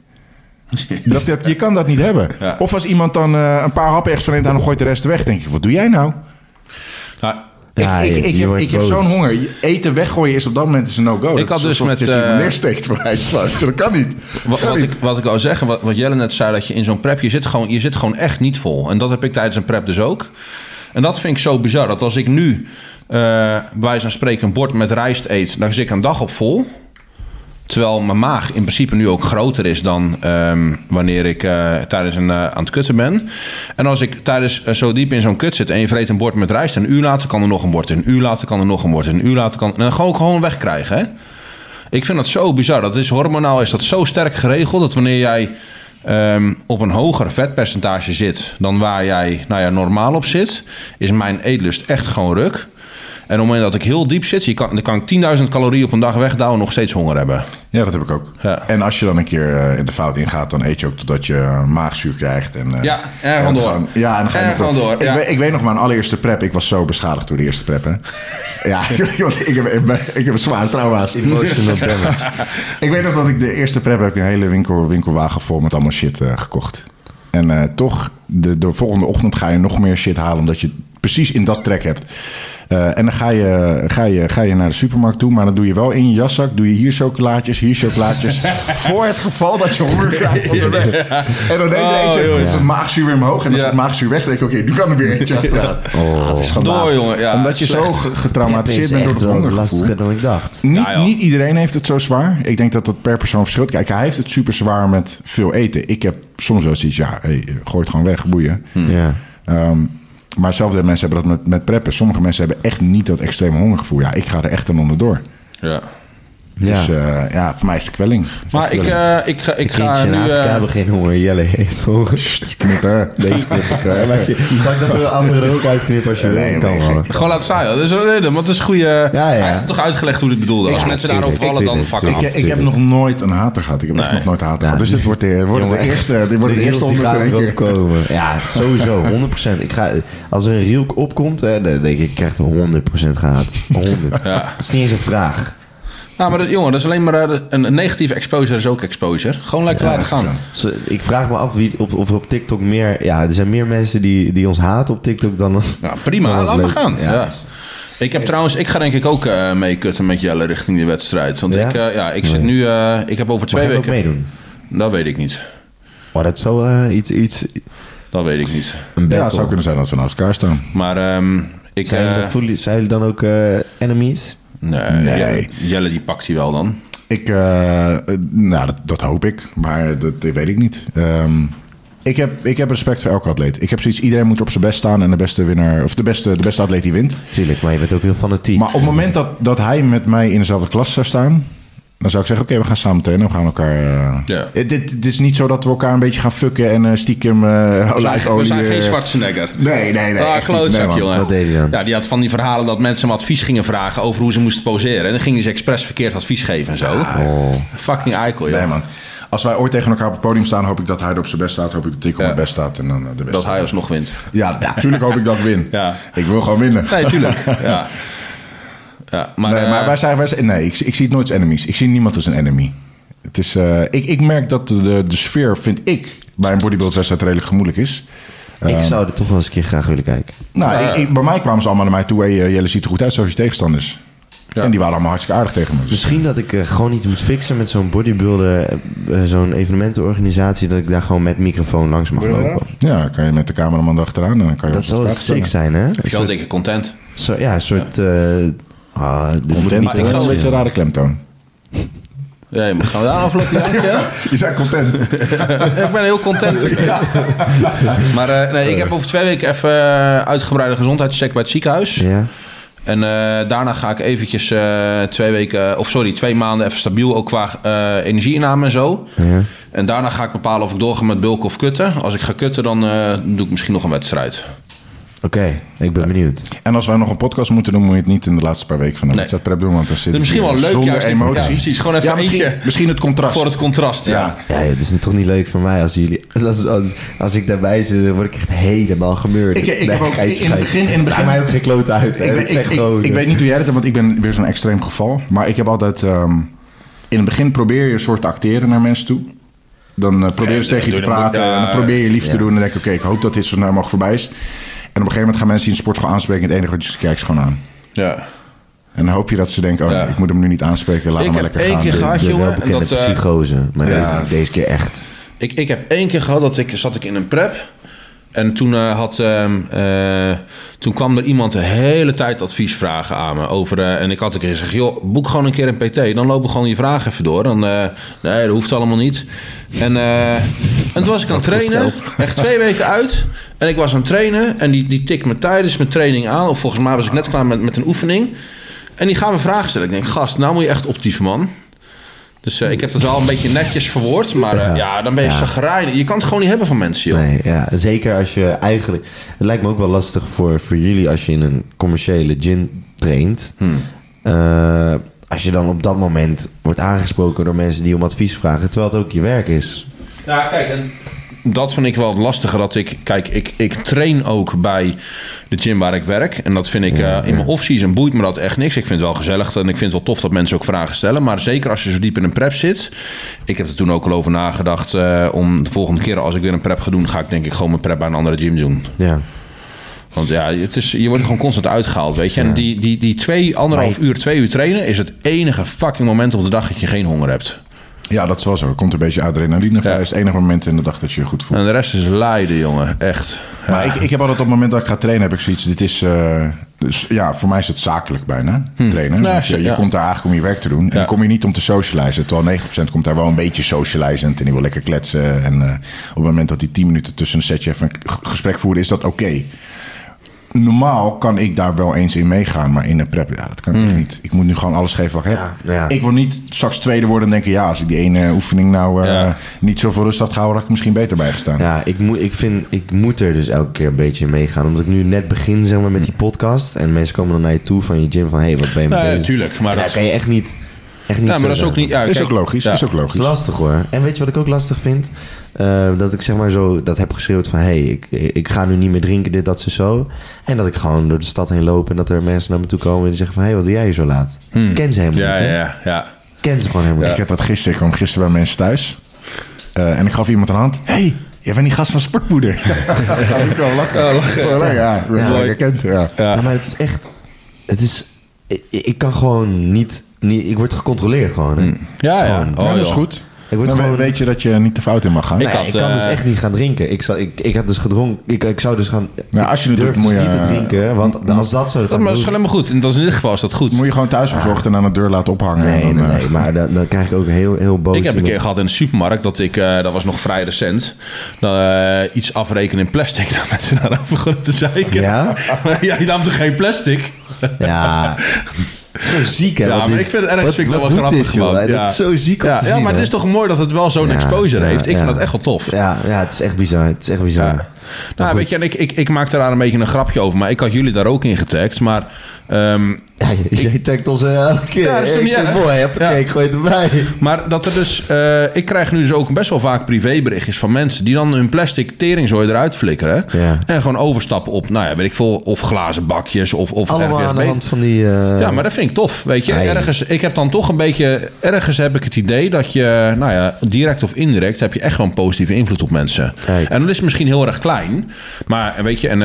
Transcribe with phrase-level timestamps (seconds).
[1.05, 2.27] Dat, dat, je kan dat niet hebben.
[2.39, 2.55] Ja.
[2.59, 4.45] Of als iemand dan eh, een paar happen ergens van neemt...
[4.45, 5.23] en dan gooit de rest weg.
[5.23, 6.11] denk ik, wat doe jij nou?
[7.21, 7.35] Nou,
[7.73, 9.33] Ja, ik, ik, je- ik je heb, ik zo'n honger.
[9.33, 11.37] Je- Eten weggooien is op dat moment is een no-go.
[11.37, 12.87] Ik had dus met, je eh, neersteekt.
[13.59, 14.13] Dat kan niet.
[14.45, 16.83] Wat, wat, ik, wat ik al zeggen, wat, wat Jelle net zei, dat je in
[16.83, 18.89] zo'n prep, je zit, gewoon, je zit gewoon echt niet vol.
[18.89, 20.29] En dat heb ik tijdens een prep dus ook.
[20.97, 22.67] En dat vind ik zo bizar, dat als ik nu
[23.07, 26.31] eh bij zo'n spreken een bord met rijst eet, dan zit ik een dag op
[26.31, 26.67] vol.
[27.65, 32.15] Terwijl mijn maag in principe nu ook groter is dan ehm, wanneer ik eh, tijdens
[32.15, 33.29] een eh, aan het kutten ben.
[33.75, 36.33] En als ik tijdens zo diep in zo'n kut zit en je vreet een bord
[36.33, 38.65] met rijst, een uur later kan er nog een bord, een uur later kan er
[38.65, 39.73] nog een bord, een uur later kan.
[39.73, 40.97] En dan gewoon gewoon wegkrijgen.
[40.97, 41.03] Hè?
[41.89, 42.81] Ik vind dat zo bizar.
[42.81, 45.49] Dat is hormonaal is dat zo sterk geregeld dat wanneer jij
[46.03, 50.63] ehm, op een hoger vetpercentage zit dan waar jij nou ja, normaal op zit,
[50.97, 52.67] is mijn eetlust echt gewoon ruk.
[53.27, 55.43] En op het moment dat ik heel diep zit, je kan, dan kan ik 10.000
[55.49, 57.43] calorieën op een dag wegdouwen en nog steeds honger hebben.
[57.69, 58.31] Ja, dat heb ik ook.
[58.41, 58.63] Ja.
[58.67, 60.97] En als je dan een keer eh, in de fout ingaat, dan eet je ook
[60.97, 62.55] totdat je eh, maagzuur krijgt.
[62.55, 63.63] En, eh, Ja, en en gewoon door.
[63.71, 65.13] gaan- Ja, en dan ga je gewoon door, Ik, ja.
[65.15, 66.43] weet, ik weet nog mijn allereerste prep.
[66.43, 67.83] Ik was zo beschadigd door de eerste prep.
[67.83, 67.91] Hè.
[68.69, 71.13] ja, ik, was, ik, heb, ik, ben- ik heb een zware trauma's.
[71.15, 72.23] Emotional damage.
[72.79, 75.59] Ik weet nog dat ik de eerste prep heb ik een hele winkel, winkelwagen vol
[75.59, 76.83] met allemaal shit gekocht.
[77.29, 80.71] En eh, toch, de, de volgende ochtend ga je nog meer shit halen, omdat je
[80.99, 82.05] precies in dat trek hebt.
[82.67, 85.55] Eh, en dan ga je, ga, je, ga je naar de supermarkt toe, maar dan
[85.55, 88.39] doe je wel in je jaszak, doe je hier chocolaatjes, hier chocolaatjes.
[88.87, 90.85] voor het geval dat je honger krijgt onderweg.
[91.49, 92.43] En dan neem je Oh, eentje, en dan jongen.
[92.43, 93.45] is het maagzuur weer omhoog.
[93.45, 93.67] En als Ja.
[93.67, 95.75] het maagzuur weg, denk ik, oké, nu kan er weer eentje achteraan.
[95.95, 96.51] Ah, het is.
[96.63, 97.19] Door, jongen.
[97.19, 98.17] Ja, Omdat je zo slecht.
[98.17, 99.57] getraumatiseerd is bent door het hongergevoel.
[99.59, 100.59] lastiger dan ik dacht.
[100.63, 101.03] Niet, Ja, joh.
[101.05, 102.37] niet iedereen heeft het zo zwaar.
[102.43, 103.71] Ik denk dat dat per persoon verschilt.
[103.71, 105.87] Kijk, hij heeft het super zwaar met veel eten.
[105.89, 108.65] Ik heb soms wel zoiets, ja, hey, gooi het gewoon weg, boeien.
[108.71, 109.13] Ja.
[109.45, 109.77] Ehm,
[110.37, 111.93] maar zelfde mensen hebben dat met, met preppen.
[111.93, 113.99] Sommige mensen hebben echt niet dat extreme hongergevoel.
[113.99, 115.21] Ja, ik ga er echt aan onderdoor.
[115.59, 115.81] Ja.
[116.57, 116.65] Ja.
[116.65, 118.25] Dus eh, ja, voor mij is het kwelling.
[118.51, 120.17] Maar ik, eh, ik, ga- ik ga Kindjes in nu...
[120.17, 121.17] Afrika eh, hebben geen honger.
[121.17, 122.39] Jelle heeft honger.
[122.57, 123.09] Knippen.
[123.15, 124.07] Deze knip ik.
[124.07, 126.93] maak je- Zal ik dat er andere er ook uitknippen als je Nee, nee, kan
[126.93, 127.03] wel.
[127.09, 127.65] Gewoon laten staan.
[127.65, 128.79] Dat is een reden, want het is goede...
[128.83, 129.25] Ja, ja.
[129.39, 130.71] Hij heeft toch uitgelegd hoe hij het bedoelde.
[130.71, 132.21] Als Ja, mensen daarover vallen, dan fuck af.
[132.21, 133.81] Ik, ik heb nog nooit een hater gehad.
[133.81, 134.15] Ik heb echt Nee.
[134.15, 134.85] nog nooit een hater Ja, gehad.
[134.85, 137.99] Dus dit wordt de, wordt de eerste, dit wordt de de eerste die komen.
[138.09, 139.03] Ja, sowieso.
[139.57, 139.61] 100%.
[139.61, 139.89] Ik ga,
[140.29, 143.45] als er een reel opkomt, hè, dan denk ik, ik krijg er 100% gehaat.
[143.73, 143.97] 100.
[144.23, 144.33] Ja.
[144.33, 145.55] Dat is niet eens een vraag.
[146.17, 147.13] Nou, maar dat, jongen, dat is alleen maar...
[147.29, 149.37] eh, een, een negatieve exposure is ook exposure.
[149.41, 150.25] Gewoon lekker laten gaan.
[150.51, 153.03] Zo, Ik vraag me af wie, of, of er op TikTok meer...
[153.03, 155.61] Ja, er zijn meer mensen die, die ons haten op TikTok dan...
[155.81, 156.35] Ja, prima.
[156.35, 156.69] Dan maar leuk.
[156.69, 156.95] gaan.
[156.99, 157.11] Ja.
[157.13, 157.29] Ja.
[157.99, 160.85] Ik heb trouwens, ik ga denk ik ook eh mee kutten met Jelle richting die
[160.85, 161.39] wedstrijd.
[161.39, 161.67] Want Ja?
[161.69, 162.43] ik, eh, ja, ik zit Nee.
[162.51, 163.89] nu, eh, ik heb over Mag twee ook weken.
[163.91, 164.25] meedoen?
[164.69, 165.41] Dat weet ik niet.
[166.11, 167.45] Oh, dat zou eh, iets, iets...
[168.09, 168.75] Dat weet ik niet.
[168.95, 170.61] Een Ja, het zou kunnen zijn dat we naast elkaar staan.
[170.73, 171.39] Maar ehm,
[171.73, 171.87] ik.
[171.87, 174.37] Zijn, eh, jullie- jullie- zijn jullie dan ook eh, enemies?
[174.59, 175.17] Nee, Nee.
[175.17, 176.75] Jelle, Jelle die pakt hij wel dan.
[177.07, 180.85] Ik, eh, eh, nou, dat, dat hoop ik, maar dat, dat weet ik niet.
[180.93, 181.43] Ehm,
[182.03, 183.61] ik, heb, ik heb respect voor elke atleet.
[183.61, 186.03] Ik heb zoiets, iedereen moet op zijn best staan en de beste winnaar, of de
[186.03, 187.17] beste, de beste atleet die wint.
[187.29, 188.57] Tuurlijk, maar je bent ook heel fanatiek.
[188.57, 191.43] Maar op het moment dat, dat hij met mij in dezelfde klas zou staan,
[191.97, 193.75] dan zou ik zeggen: Oké, we gaan samen trainen, we gaan elkaar.
[193.75, 194.47] eh, Ja.
[194.53, 196.91] Het, dit, dit is niet zo dat we elkaar een beetje gaan fucken en eh,
[196.93, 198.39] stiekem eh We zijn, olijfolie.
[198.39, 199.49] we zijn geen eh, Schwarzenegger.
[199.57, 200.23] Nee, nee, nee.
[200.23, 200.97] Ah, klootzak, Nee, man.
[200.97, 201.17] jongen.
[201.17, 201.67] Wat deed hij dan?
[201.71, 204.39] Ja, die had van die verhalen dat mensen hem advies gingen vragen over hoe ze
[204.39, 205.05] moesten poseren.
[205.05, 206.91] En dan gingen ze expres verkeerd advies geven en zo.
[206.93, 207.53] Oh.
[207.75, 208.57] Fucking eikel, joh.
[208.59, 208.81] Nee, man.
[209.29, 211.27] Als wij ooit tegen elkaar op het podium staan, hoop ik dat hij er op
[211.27, 211.73] zijn best staat.
[211.73, 212.23] Hoop ik dat ik op Ja.
[212.25, 213.31] mijn best staat en dan eh, de.
[213.31, 214.13] Dat hij alsnog wint.
[214.31, 215.67] Ja, natuurlijk hoop ik dat ik win.
[215.71, 215.95] Ja.
[216.15, 216.87] Ik wil gewoon winnen.
[216.91, 217.37] Nee, tuurlijk.
[217.63, 217.87] ja.
[219.11, 221.27] Ja, maar, nee, maar eh, wij zijn, wij zijn, nee ik, ik zie het nooit
[221.29, 221.65] als enemies.
[221.65, 222.71] Ik zie niemand als een enemy.
[223.21, 226.57] Het is, eh, ik, ik merk dat de, de, de sfeer, vind ik, bij een
[226.57, 228.05] bodybuildwedstrijd redelijk gemoedelijk is.
[228.65, 230.33] ik zou er toch wel eens een keer graag willen kijken.
[230.51, 232.21] Nou, ik, ik- bij mij kwamen ze allemaal naar mij toe.
[232.21, 233.99] Hey, eh, Jelle ziet er goed uit zoals je tegenstanders.
[234.53, 235.81] En die waren allemaal hartstikke aardig tegen me.
[235.81, 238.69] Dus, Misschien dat ik gewoon iets moet fixen met zo'n bodybuilder,
[239.23, 242.67] zo'n evenementenorganisatie, dat ik daar gewoon met microfoon langs mag lopen.
[242.77, 245.73] ja, kan je met de cameraman erachteraan en dan kan je Dat zou sick zijn,
[245.73, 245.83] hè?
[245.83, 246.95] Een ik ben soort, denk ik content.
[247.13, 247.97] zo, ja, een soort...
[247.97, 248.05] eh
[248.99, 251.17] ah, ik Content is wel een beetje een rare klemtoon.
[252.49, 253.61] Ja, maar gaan we daar aflopen?
[254.31, 254.95] Je zei content.
[255.85, 256.65] ik ben heel content.
[258.15, 261.95] Maar eh, nee, ik heb over twee weken even eh, uitgebreide gezondheidscheck bij het ziekenhuis.
[261.95, 262.25] Ja.
[262.87, 267.15] En eh, daarna ga ik eventjes eh, twee weken, of sorry, twee maanden even stabiel,
[267.15, 269.07] ook qua eh energieinname en zo.
[269.15, 269.41] Ja.
[269.71, 271.93] En daarna ga ik bepalen of ik doorga met bulken of kutten.
[272.01, 274.45] Als ik ga kutten, dan eh, doe ik misschien nog een wedstrijd.
[275.21, 276.43] Oké, ik ben benieuwd.
[276.63, 278.65] En als wij nog een podcast moeten doen, moet je het niet in de laatste
[278.65, 279.15] paar weken van de Nee.
[279.17, 279.73] wedstrijd prep doen.
[279.73, 281.07] Want dan zit Dat is misschien wel leuk, zonder juist.
[281.07, 281.41] emotie.
[281.41, 281.77] Ja, precies.
[281.77, 283.33] Gewoon even Ja, misschien, het contrast.
[283.33, 284.35] Voor het contrast, ja.
[284.47, 284.55] Ja.
[284.55, 286.25] Ja, het is toch niet leuk voor mij als jullie...
[286.45, 286.85] Als, als,
[287.19, 289.57] als ik daarbij zit, dan word ik echt helemaal gemeurd.
[289.57, 291.91] Ik- ik heb ook- geitje, in het begin- in het begin- mij ook geen klote
[291.91, 292.19] uit.
[292.19, 293.93] Ik, Het weet, ik, ik, ik eh, weet niet hoe jij het hebt, want ik
[293.93, 295.21] ben weer zo'n extreem geval.
[295.29, 296.03] Maar ik heb altijd...
[296.03, 296.31] ehm,
[297.07, 299.19] in het begin probeer je een soort te acteren naar mensen toe.
[299.93, 301.43] Dan eh, probeer je Ja, tegen je te praten.
[301.43, 302.37] en dan probeer je lief te ja.
[302.37, 302.47] doen.
[302.47, 304.29] En dan denk ik, oké, ik hoop dat dit zo snel mogelijk voorbij is.
[304.97, 306.43] En op een gegeven moment gaan mensen die in de sportschool aanspreken.
[306.43, 307.59] En het enige wat je kijkt is gewoon aan.
[307.93, 308.27] Ja.
[308.93, 310.03] En dan hoop je dat ze denken, oh, Ja.
[310.07, 311.11] ik moet hem nu niet aanspreken.
[311.11, 311.91] Laat Ik hem maar heb lekker één gaan.
[311.91, 312.61] keer gehad, jongen.
[312.61, 313.55] En dat, eh, psychose.
[313.73, 314.19] Maar ja.
[314.19, 315.05] deze, deze keer echt.
[315.37, 317.67] Ik, ik heb één keer gehad dat ik zat ik in een prep.
[318.37, 320.37] En toen, eh, had, ehm, eh,
[320.79, 323.47] toen kwam er iemand de hele tijd advies vragen aan me.
[323.47, 326.15] Over, eh, en ik had een keer gezegd, joh, boek gewoon een keer een PT.
[326.15, 327.43] Dan lopen gewoon je vragen even door.
[327.43, 329.25] Dan, nee, dat hoeft allemaal niet.
[329.79, 330.43] En, en
[330.93, 331.93] toen was ik aan het trainen.
[332.17, 333.25] Echt twee weken uit.
[333.57, 334.59] En ik was aan het trainen.
[334.59, 336.47] En die, die tikt me tijdens mijn training aan.
[336.47, 338.35] Of volgens mij was ik net klaar met, met een oefening.
[338.95, 339.87] En die gaan me vragen stellen.
[339.87, 341.49] Ik denk, gast, nou moet je echt optieven, man.
[342.47, 344.33] Dus eh, ik heb het wel een beetje netjes verwoord.
[344.33, 345.01] Maar eh, ja.
[345.01, 345.35] dan ben je Ja.
[345.35, 345.95] chagrijnig.
[345.95, 347.19] Je kan het gewoon niet hebben van mensen, joh.
[347.19, 349.05] Nee, ja, zeker als je eigenlijk...
[349.37, 352.83] Het lijkt me ook wel lastig voor, voor jullie als je in een commerciële gym
[352.95, 353.53] traint.
[353.57, 353.81] Hmm.
[354.21, 354.93] Eh,
[355.27, 358.91] als je dan op dat moment wordt aangesproken door mensen die om advies vragen, terwijl
[358.91, 359.87] het ook je werk is.
[360.25, 360.91] Ja, kijk, en
[361.53, 362.57] dat vind ik wel het lastige.
[362.57, 364.95] Dat ik, kijk, ik, ik train ook bij
[365.47, 366.37] de gym waar ik werk.
[366.37, 368.77] En dat vind ik eh, in mijn off-season boeit me dat echt niks.
[368.77, 370.95] Ik vind het wel gezellig en ik vind het wel tof dat mensen ook vragen
[370.95, 371.23] stellen.
[371.23, 372.91] Maar zeker als je zo diep in een prep zit.
[373.45, 376.41] Ik heb er toen ook al over nagedacht eh, om de volgende keer als ik
[376.41, 378.37] weer een prep ga doen, ga ik denk ik gewoon mijn prep bij een andere
[378.37, 378.85] gym doen.
[378.95, 379.21] Ja.
[380.13, 382.41] Want ja, het is, je wordt gewoon constant uitgehaald, weet je.
[382.41, 386.33] En die, die, die twee, anderhalf uur, twee uur trainen is het enige fucking moment
[386.33, 387.59] op de dag dat je geen honger hebt.
[388.09, 388.67] Ja, dat is wel zo.
[388.67, 389.93] Er komt een beetje adrenaline vrij.
[389.93, 389.99] Ja.
[389.99, 391.59] Is het enige moment in de dag dat je je goed voelt.
[391.59, 392.95] En de rest is lijden, jongen.
[392.99, 393.41] Echt.
[393.67, 395.63] Maar ik, ik heb altijd op het moment dat ik ga trainen, heb ik zoiets.
[395.63, 396.47] Dit is, eh,
[396.77, 399.21] dus, ja, voor mij is het zakelijk bijna, trainen.
[399.21, 399.73] Ja, Want je, je ja.
[399.73, 400.89] komt daar eigenlijk om je werk te doen.
[400.89, 402.25] En dan kom je niet om te socializen.
[402.25, 404.37] Terwijl 90% komt daar wel een beetje socializend.
[404.37, 405.43] En die wil lekker kletsen.
[405.43, 405.73] En eh,
[406.09, 408.87] op het moment dat die 10 minuten tussen een setje even een gesprek voeren, is
[408.87, 409.43] dat oké.
[410.63, 413.75] Normaal kan ik daar wel eens in meegaan, maar in een prep, ja, dat kan
[413.75, 414.19] ik echt niet.
[414.21, 415.39] Ik moet nu gewoon alles geven wat ik heb.
[415.63, 415.89] Ja, ja.
[415.89, 419.01] Ik wil niet straks tweede worden en denken, ja, als ik die ene oefening nou
[419.03, 419.37] eh, Ja.
[419.59, 421.57] niet zoveel rust had gehouden, had ik misschien beter bijgestaan.
[421.57, 424.65] Ja, ik, moet, ik, vind, ik moet er dus elke keer een beetje in meegaan.
[424.65, 426.75] Omdat ik nu net begin zeg maar, met die podcast.
[426.75, 428.39] En mensen komen dan naar je toe van je gym van...
[428.39, 430.55] Hé, hey, wat ben je mee Ja, tuurlijk, maar En dat- kan je echt niet,
[431.07, 431.89] echt niet Ja, maar dat is ook niet...
[431.89, 432.71] Ja, is kijk, ook logisch, ja.
[432.71, 433.15] is ook logisch.
[433.15, 433.85] is lastig hoor.
[433.89, 435.09] En weet je wat ik ook lastig vind?
[435.51, 437.59] Eh, dat ik zeg maar zo dat heb geschreeuwd van...
[437.59, 440.07] hé, hey, ik, ik ga nu niet meer drinken, dit, dat, ze zo.
[440.45, 441.89] En dat ik gewoon door de stad heen loop...
[441.89, 443.43] en dat er mensen naar me toe komen en die zeggen van...
[443.43, 444.37] hé, hey, wat doe jij hier zo laat?
[444.51, 445.33] Ik ken ze helemaal Hmm.
[445.33, 445.49] Ja, niet.
[445.49, 446.01] ja, ja.
[446.35, 447.19] Ik ken ze gewoon helemaal Ik niet.
[447.27, 447.71] had dat gisteren.
[447.73, 448.97] Ik kwam gisteren bij mensen thuis.
[449.73, 450.79] Eh, en ik gaf iemand een hand.
[450.83, 452.53] hey, jij bent die gast van Sportpoeder.
[453.29, 453.99] ja, ik wel lachen.
[453.99, 454.73] Ja, lachen.
[454.75, 455.31] Ja, ik Ja.
[455.31, 455.81] wel herkend.
[455.81, 456.09] Ja.
[456.17, 456.41] Ja.
[456.41, 456.99] maar het is echt...
[457.65, 458.05] Het is...
[458.47, 460.45] Ik, ik kan gewoon niet, niet...
[460.45, 461.57] Ik word gecontroleerd gewoon.
[461.57, 461.63] Hè?
[461.97, 462.37] Ja, is ja.
[462.37, 462.95] gewoon- Oh, ja, dat is joh.
[462.97, 463.23] goed.
[463.49, 463.95] Ik word gewoon...
[463.95, 465.37] weet je dat je niet te fout in mag gaan.
[465.37, 466.91] Nee, Ik kan dus eh, echt niet gaan drinken.
[466.91, 468.33] Ik, zou, ik, ik had dus gedronken.
[468.33, 469.07] Ik, ik zou dus gaan.
[469.31, 470.95] Ja, als je het durf doet, moet dus je, niet te drinken.
[470.95, 471.87] Want als dat zo.
[471.87, 472.69] Dat maar dat is helemaal goed.
[472.69, 473.71] En dat is in dit geval is dat goed.
[473.71, 475.65] Moet je gewoon thuis verzorgd en aan de deur laten ophangen.
[475.65, 476.29] Nee, nee, eh, nee.
[476.29, 477.97] Maar dan, dan krijg ik ook heel, heel boos.
[477.97, 480.19] Ik heb een op- keer gehad in de supermarkt dat ik, eh, dat was nog
[480.19, 480.95] vrij recent,
[482.13, 483.33] iets afrekenen in plastic.
[483.37, 485.01] Dat mensen daarover begonnen te zeiken.
[485.01, 485.35] Ja?
[485.81, 487.11] ja, je nam toch geen plastic?
[487.59, 488.15] Ja.
[488.99, 489.63] Zo ziek, hè?
[489.65, 491.27] Ja, wat maar dit- ik vind het ergens wat- vind ik dat wat wel doet
[491.27, 491.75] grappig dit.
[491.75, 493.71] Dat is zo ziek ja, te ja, zien, maar het is toch mooi dat het
[493.71, 494.87] wel zo'n Ja, exposure ja, heeft.
[494.87, 495.71] Ik vind dat echt wel tof.
[495.71, 496.85] Ja, ja, het is echt bizar.
[496.85, 497.45] Het is echt bizar.
[497.45, 497.67] Ja.
[498.15, 500.37] Nou, weet je, en ik, ik, ik maakte daar een beetje een grapje over.
[500.37, 501.79] Maar ik had jullie daar ook in getagd.
[501.79, 502.07] Maar
[502.47, 504.83] ehm, Ja, je- jij tagt ons eh, elke keer.
[504.83, 505.53] Ja, dat is toch niet erg?
[505.53, 505.77] mooi.
[505.99, 506.09] Ja.
[506.09, 506.89] ik gooi het erbij.
[507.19, 510.71] Maar dat er dus, eh, ik krijg nu dus ook best wel vaak privéberichtjes van
[510.71, 513.25] mensen die dan hun plastic teringzooi eruit flikkeren.
[513.31, 513.59] Ja.
[513.65, 517.21] En gewoon overstappen op, nou ja, weet ik veel, of glazen bakjes of, of Allemaal
[517.27, 518.03] aan de hand van die...
[518.05, 519.23] eh, Ja, maar dat vind ik tof.
[519.23, 522.73] Weet je, ergens, ik heb dan toch een beetje, ergens heb ik het idee dat
[522.73, 526.33] je, nou ja, direct of indirect heb je echt gewoon positieve invloed op mensen.
[526.45, 526.69] Kijk.
[526.69, 528.11] En dat is misschien heel erg klein,
[528.47, 529.21] maar weet je, en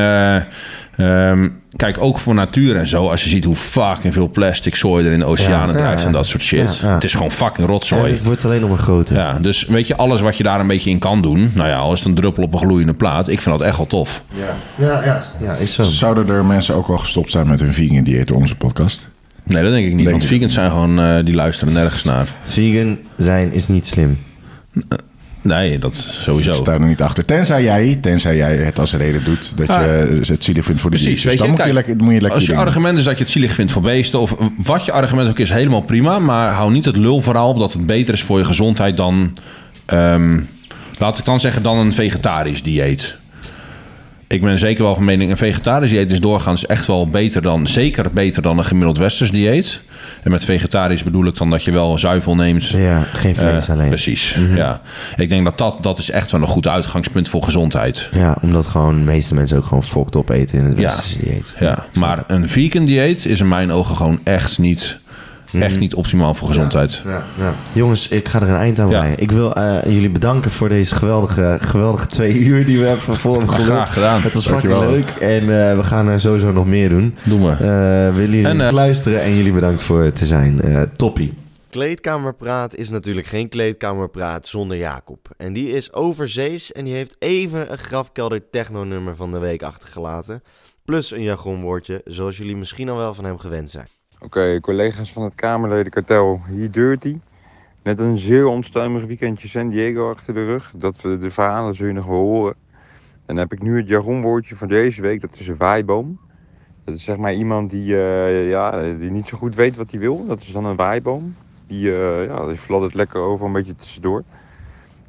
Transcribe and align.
eh, 0.97 1.30
ehm, 1.30 1.49
kijk 1.76 1.97
ook 2.01 2.18
voor 2.18 2.34
natuur 2.34 2.76
en 2.76 2.86
zo, 2.86 3.09
als 3.09 3.22
je 3.22 3.28
ziet 3.28 3.45
hoe 3.45 3.55
fucking 3.55 4.14
veel 4.14 4.28
plastic 4.28 4.74
zooi 4.74 5.07
er 5.07 5.12
in 5.12 5.18
de 5.18 5.24
oceanen 5.24 5.74
Ja, 5.74 5.80
ja, 5.80 5.86
drijft 5.86 6.05
en 6.05 6.12
dat 6.12 6.26
soort 6.26 6.43
shit. 6.43 6.78
Ja, 6.78 6.88
ja. 6.88 6.95
Het 6.95 7.05
is 7.05 7.14
gewoon 7.14 7.30
fucking 7.30 7.66
En 7.66 7.72
rotzooi. 7.72 8.12
het 8.12 8.22
wordt 8.24 8.45
alleen 8.45 8.61
nog 8.61 8.70
maar 8.70 8.78
groter. 8.78 9.16
Ja, 9.16 9.38
dus 9.40 9.66
weet 9.66 9.86
je, 9.86 9.97
alles 9.97 10.20
wat 10.20 10.36
je 10.36 10.43
daar 10.43 10.61
een 10.61 10.66
beetje 10.66 10.90
in 10.90 10.99
kan 10.99 11.22
doen, 11.22 11.51
nou 11.55 11.68
ja, 11.68 11.76
al 11.76 11.93
is 11.93 11.99
het 11.99 12.09
een 12.09 12.14
druppel 12.14 12.43
op 12.43 12.53
een 12.53 12.61
gloeiende 12.61 12.95
plaat, 12.95 13.28
ik 13.28 13.40
vind 13.40 13.59
dat 13.59 13.66
echt 13.66 13.76
wel 13.76 13.86
tof. 13.86 14.22
Ja, 14.28 14.57
ja, 14.86 15.05
ja, 15.05 15.22
ja 15.40 15.55
is 15.55 15.74
zo. 15.74 15.82
Zouden 15.82 16.28
er 16.28 16.45
mensen 16.45 16.74
ook 16.74 16.88
al 16.88 16.99
gestopt 16.99 17.30
zijn 17.30 17.49
met 17.49 17.61
hun 17.61 17.74
vegan 17.74 18.03
dieet 18.03 18.26
door 18.26 18.36
onze 18.36 18.57
podcast? 18.57 19.11
Nee, 19.43 19.62
dat 19.62 19.72
denk 19.72 19.86
ik 19.86 19.95
niet, 19.95 20.05
Denk 20.05 20.16
want 20.16 20.28
vegans 20.28 20.55
zijn 20.55 20.70
gewoon, 20.70 21.01
eh, 21.01 21.24
die 21.24 21.34
luisteren 21.34 21.74
nergens 21.74 22.05
naar. 22.05 22.28
Vegan 22.45 22.99
zijn 23.16 23.53
is 23.53 23.68
niet 23.68 23.86
slim. 23.86 24.18
Nee, 25.43 25.78
dat 25.78 25.93
is 25.93 26.16
Ik 26.16 26.22
sowieso. 26.22 26.53
sta 26.53 26.72
er 26.72 26.80
niet 26.86 27.03
achter. 27.03 27.24
Tenzij 27.24 27.62
jij, 27.62 27.99
tenzij 28.01 28.36
jij 28.36 28.57
het 28.57 28.78
als 28.78 28.95
reden 28.95 29.24
doet 29.24 29.53
dat 29.57 29.68
Ah. 29.68 29.80
je 29.84 30.20
het 30.26 30.45
zielig 30.45 30.64
vindt 30.64 30.80
voor 30.80 30.90
de 30.90 30.97
Precies, 30.97 31.22
diertjes. 31.22 31.24
weet 31.24 31.32
je, 31.32 31.38
dan 31.38 31.49
moet, 31.49 31.57
kijk, 31.57 31.68
je 31.68 31.74
lekker, 31.74 31.97
moet 31.97 32.07
je 32.07 32.12
lekker 32.12 32.30
als 32.32 32.43
je 32.43 32.49
dingen. 32.49 32.66
argument 32.66 32.99
is 32.99 33.05
dat 33.05 33.16
je 33.16 33.22
het 33.22 33.32
zielig 33.32 33.53
vindt 33.55 33.72
voor 33.72 33.82
beesten... 33.82 34.20
of 34.20 34.34
wat 34.57 34.84
je 34.84 34.93
argument 34.93 35.28
ook 35.28 35.38
is, 35.38 35.51
helemaal 35.51 35.80
prima... 35.80 36.18
maar 36.18 36.51
hou 36.53 36.72
niet 36.72 36.84
het 36.84 36.97
lulverhaal 36.97 37.49
op 37.49 37.59
dat 37.59 37.72
het 37.72 37.86
beter 37.86 38.14
is 38.14 38.22
voor 38.22 38.38
je 38.38 38.45
gezondheid 38.45 38.97
dan... 38.97 39.36
ehm, 39.86 40.40
laat 40.99 41.18
ik 41.18 41.24
dan 41.24 41.40
zeggen, 41.40 41.62
dan 41.62 41.78
een 41.78 41.93
vegetarisch 41.93 42.62
dieet. 42.62 43.16
Ik 44.26 44.40
ben 44.40 44.59
zeker 44.59 44.82
wel 44.82 44.95
van 44.95 45.05
mening... 45.05 45.30
een 45.30 45.36
vegetarisch 45.36 45.90
dieet 45.90 46.11
is 46.11 46.20
doorgaans 46.20 46.66
echt 46.66 46.86
wel 46.86 47.09
beter 47.09 47.43
dan... 47.43 47.66
zeker 47.66 48.11
beter 48.12 48.43
dan 48.43 48.59
een 48.59 48.64
gemiddeld 48.64 48.99
westers 48.99 49.30
dieet. 49.30 49.80
En 50.23 50.31
met 50.31 50.45
vegetarisch 50.45 51.03
bedoel 51.03 51.27
ik 51.27 51.37
dan 51.37 51.51
dat 51.51 51.64
je 51.64 51.70
wel 51.70 51.99
zuivel 51.99 52.35
neemt... 52.35 52.68
Ja, 52.68 53.03
geen 53.12 53.35
vlees 53.37 53.64
Eh, 53.64 53.68
alleen. 53.68 53.79
Mhm. 53.79 53.89
Precies, 53.89 54.37
ja. 54.55 54.81
Ik 55.16 55.29
denk 55.29 55.45
dat, 55.45 55.59
dat 55.59 55.83
dat 55.83 55.99
is 55.99 56.11
echt 56.11 56.31
wel 56.33 56.41
een 56.41 56.47
goed 56.47 56.68
uitgangspunt 56.68 57.29
voor 57.29 57.43
gezondheid. 57.43 58.09
Ja, 58.12 58.37
omdat 58.43 58.66
gewoon 58.66 58.95
de 58.99 59.05
meeste 59.05 59.35
mensen 59.35 59.57
ook 59.57 59.64
gewoon 59.64 59.85
fokt 59.85 60.16
op 60.16 60.29
eten 60.31 60.59
in 60.59 60.64
het 60.64 60.79
Ja. 60.79 60.83
westerse 60.89 61.18
dieet. 61.18 61.55
Ja, 61.61 61.87
maar 61.99 62.25
een 62.27 62.49
vegan 62.49 62.85
dieet 62.85 63.25
is 63.27 63.41
in 63.41 63.49
mijn 63.49 63.73
ogen 63.73 63.97
gewoon 63.97 64.20
echt 64.25 64.59
niet, 64.59 64.99
echt 65.53 65.78
niet 65.78 65.94
optimaal 65.94 66.34
voor 66.34 66.48
gezondheid. 66.48 67.03
Ja, 67.07 67.24
ja. 67.38 67.55
Jongens, 67.72 68.09
ik 68.09 68.28
ga 68.28 68.40
er 68.42 68.48
een 68.48 68.55
eind 68.57 68.78
aan 68.80 68.90
Ja. 68.90 68.98
breien. 69.00 69.18
Ik 69.18 69.30
wil 69.30 69.55
eh, 69.55 69.78
jullie 69.84 70.11
bedanken 70.11 70.50
voor 70.50 70.68
deze 70.68 70.94
geweldige, 70.94 71.59
geweldige 71.61 72.07
twee 72.07 72.38
uur 72.48 72.64
die 72.64 72.78
we 72.78 72.84
hebben 72.86 73.16
voor 73.16 73.38
hem 73.38 73.48
geluld. 73.48 73.66
graag 73.66 73.92
gedaan. 73.92 74.22
Het 74.22 74.34
was 74.34 74.46
fucking 74.46 74.78
leuk 74.78 75.09
en 75.11 75.40
eh, 75.40 75.76
we 75.76 75.82
gaan 75.82 76.09
er 76.09 76.20
sowieso 76.20 76.53
nog 76.53 76.66
meer 76.66 76.88
doen. 76.88 77.16
Doen 77.24 77.44
we. 77.44 77.50
Eh 77.50 78.14
willen 78.14 78.36
jullie 78.36 78.46
En, 78.62 78.72
luisteren 78.74 79.22
en 79.22 79.34
jullie 79.36 79.53
bedankt 79.53 79.82
voor 79.82 80.03
het 80.03 80.16
te 80.16 80.26
zijn. 80.26 80.62
Eh 80.62 80.82
toppie. 80.96 81.32
Kleedkamerpraat 81.70 82.74
is 82.74 82.88
natuurlijk 82.90 83.26
geen 83.26 83.48
kleedkamerpraat 83.48 84.46
zonder 84.46 84.76
Jacob. 84.76 85.28
En 85.36 85.53
die 85.53 85.72
is 85.72 85.92
overzees 85.92 86.72
en 86.72 86.84
die 86.84 86.94
heeft 86.94 87.16
even 87.18 87.72
een 87.72 87.78
grafkelder 87.78 88.50
techno-nummer 88.50 89.16
van 89.16 89.30
de 89.30 89.38
week 89.38 89.62
achtergelaten. 89.62 90.42
Plus 90.84 91.11
een 91.12 91.22
jargonwoordje, 91.22 92.00
zoals 92.05 92.36
jullie 92.36 92.57
misschien 92.57 92.88
al 92.88 92.96
wel 92.96 93.14
van 93.14 93.24
hem 93.24 93.38
gewend 93.38 93.70
zijn. 93.70 93.86
Oké, 94.25 94.61
collega's 94.61 95.12
van 95.12 95.23
het 95.23 95.35
Kamerledenkartel, 95.35 96.41
hier 96.49 96.70
Dirty. 96.70 97.18
Net 97.83 98.01
een 98.01 98.16
zeer 98.16 98.47
onstuimig 98.47 99.05
weekendje 99.05 99.49
San 99.49 99.68
Diego 99.68 100.11
achter 100.11 100.35
de 100.35 100.45
rug. 100.45 100.73
Dat 100.77 101.01
we 101.01 101.18
de 101.18 101.31
verhalen 101.31 101.75
zul 101.75 101.87
je 101.87 101.93
nog 101.93 102.05
horen. 102.05 102.55
En 103.11 103.23
dan 103.27 103.37
heb 103.37 103.53
ik 103.53 103.62
nu 103.62 103.77
het 103.77 103.89
jargonwoordje 103.89 104.57
van 104.57 104.68
deze 104.68 105.01
week, 105.01 105.20
dat 105.20 105.39
is 105.39 105.49
een 105.49 105.57
waaiboom. 105.57 106.20
Dat 106.85 106.95
is 106.95 107.05
zeg 107.05 107.16
maar 107.16 107.35
iemand 107.35 107.70
die, 107.70 107.97
eh, 108.03 108.49
ja, 108.49 108.81
die 108.81 109.11
niet 109.11 109.29
zo 109.29 109.37
goed 109.37 109.55
weet 109.55 109.77
wat 109.77 109.91
hij 109.91 110.01
wil. 110.01 110.27
Dat 110.27 110.41
is 110.41 110.53
dan 110.53 110.64
een 110.64 110.77
waaiboom. 110.77 111.35
Die, 111.66 111.95
eh 111.97 112.27
ja, 112.27 112.47
die 112.47 112.57
fladdert 112.57 112.95
lekker 112.95 113.20
over 113.20 113.47
een 113.47 113.53
beetje 113.53 113.75
tussendoor. 113.75 114.23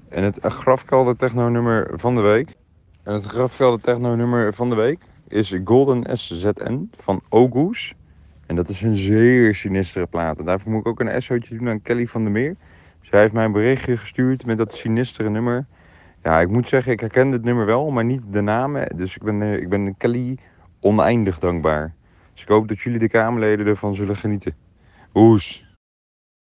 En 0.09 0.24
het 0.24 0.39
grafkelder 0.41 1.16
techno 1.16 1.49
nummer 1.49 1.91
van 1.95 2.16
de 2.16 2.22
week. 2.22 2.55
En 3.03 3.14
het 3.14 3.26
grafkelder 3.26 3.82
techno 3.82 4.16
nummer 4.16 4.53
van 4.53 4.70
de 4.70 4.76
week 4.76 4.99
is 5.28 5.59
Golden 5.64 6.18
SZN 6.18 6.89
van 6.91 7.22
Ogoes. 7.30 7.93
En 8.53 8.59
dat 8.59 8.69
is 8.69 8.81
een 8.81 8.95
zeer 8.95 9.55
sinistere 9.55 10.07
plaat. 10.07 10.39
En 10.39 10.45
daarvoor 10.45 10.71
moet 10.71 10.79
ik 10.79 10.87
ook 10.87 10.99
een 10.99 11.21
SO'tje 11.21 11.57
doen 11.57 11.69
aan 11.69 11.81
Kelly 11.81 12.05
van 12.05 12.23
der 12.23 12.31
Meer. 12.31 12.55
Zij 13.01 13.19
heeft 13.19 13.33
mij 13.33 13.45
een 13.45 13.51
berichtje 13.51 13.97
gestuurd 13.97 14.45
met 14.45 14.57
dat 14.57 14.75
sinistere 14.75 15.29
nummer. 15.29 15.65
Ja, 16.23 16.39
ik 16.39 16.49
moet 16.49 16.67
zeggen, 16.67 16.91
ik 16.91 16.99
herken 16.99 17.29
dit 17.31 17.43
nummer 17.43 17.65
wel, 17.65 17.91
maar 17.91 18.05
niet 18.05 18.33
de 18.33 18.41
namen. 18.41 18.97
Dus 18.97 19.15
ik 19.15 19.23
ben, 19.23 19.41
eh, 19.41 19.53
ik 19.57 19.69
ben 19.69 19.97
Kelly 19.97 20.37
oneindig 20.79 21.39
dankbaar. 21.39 21.93
Dus 22.33 22.41
ik 22.41 22.47
hoop 22.47 22.67
dat 22.67 22.81
jullie 22.81 22.99
de 22.99 23.09
Kamerleden 23.09 23.65
ervan 23.67 23.95
zullen 23.95 24.15
genieten. 24.15 24.55
Oes. 25.13 25.62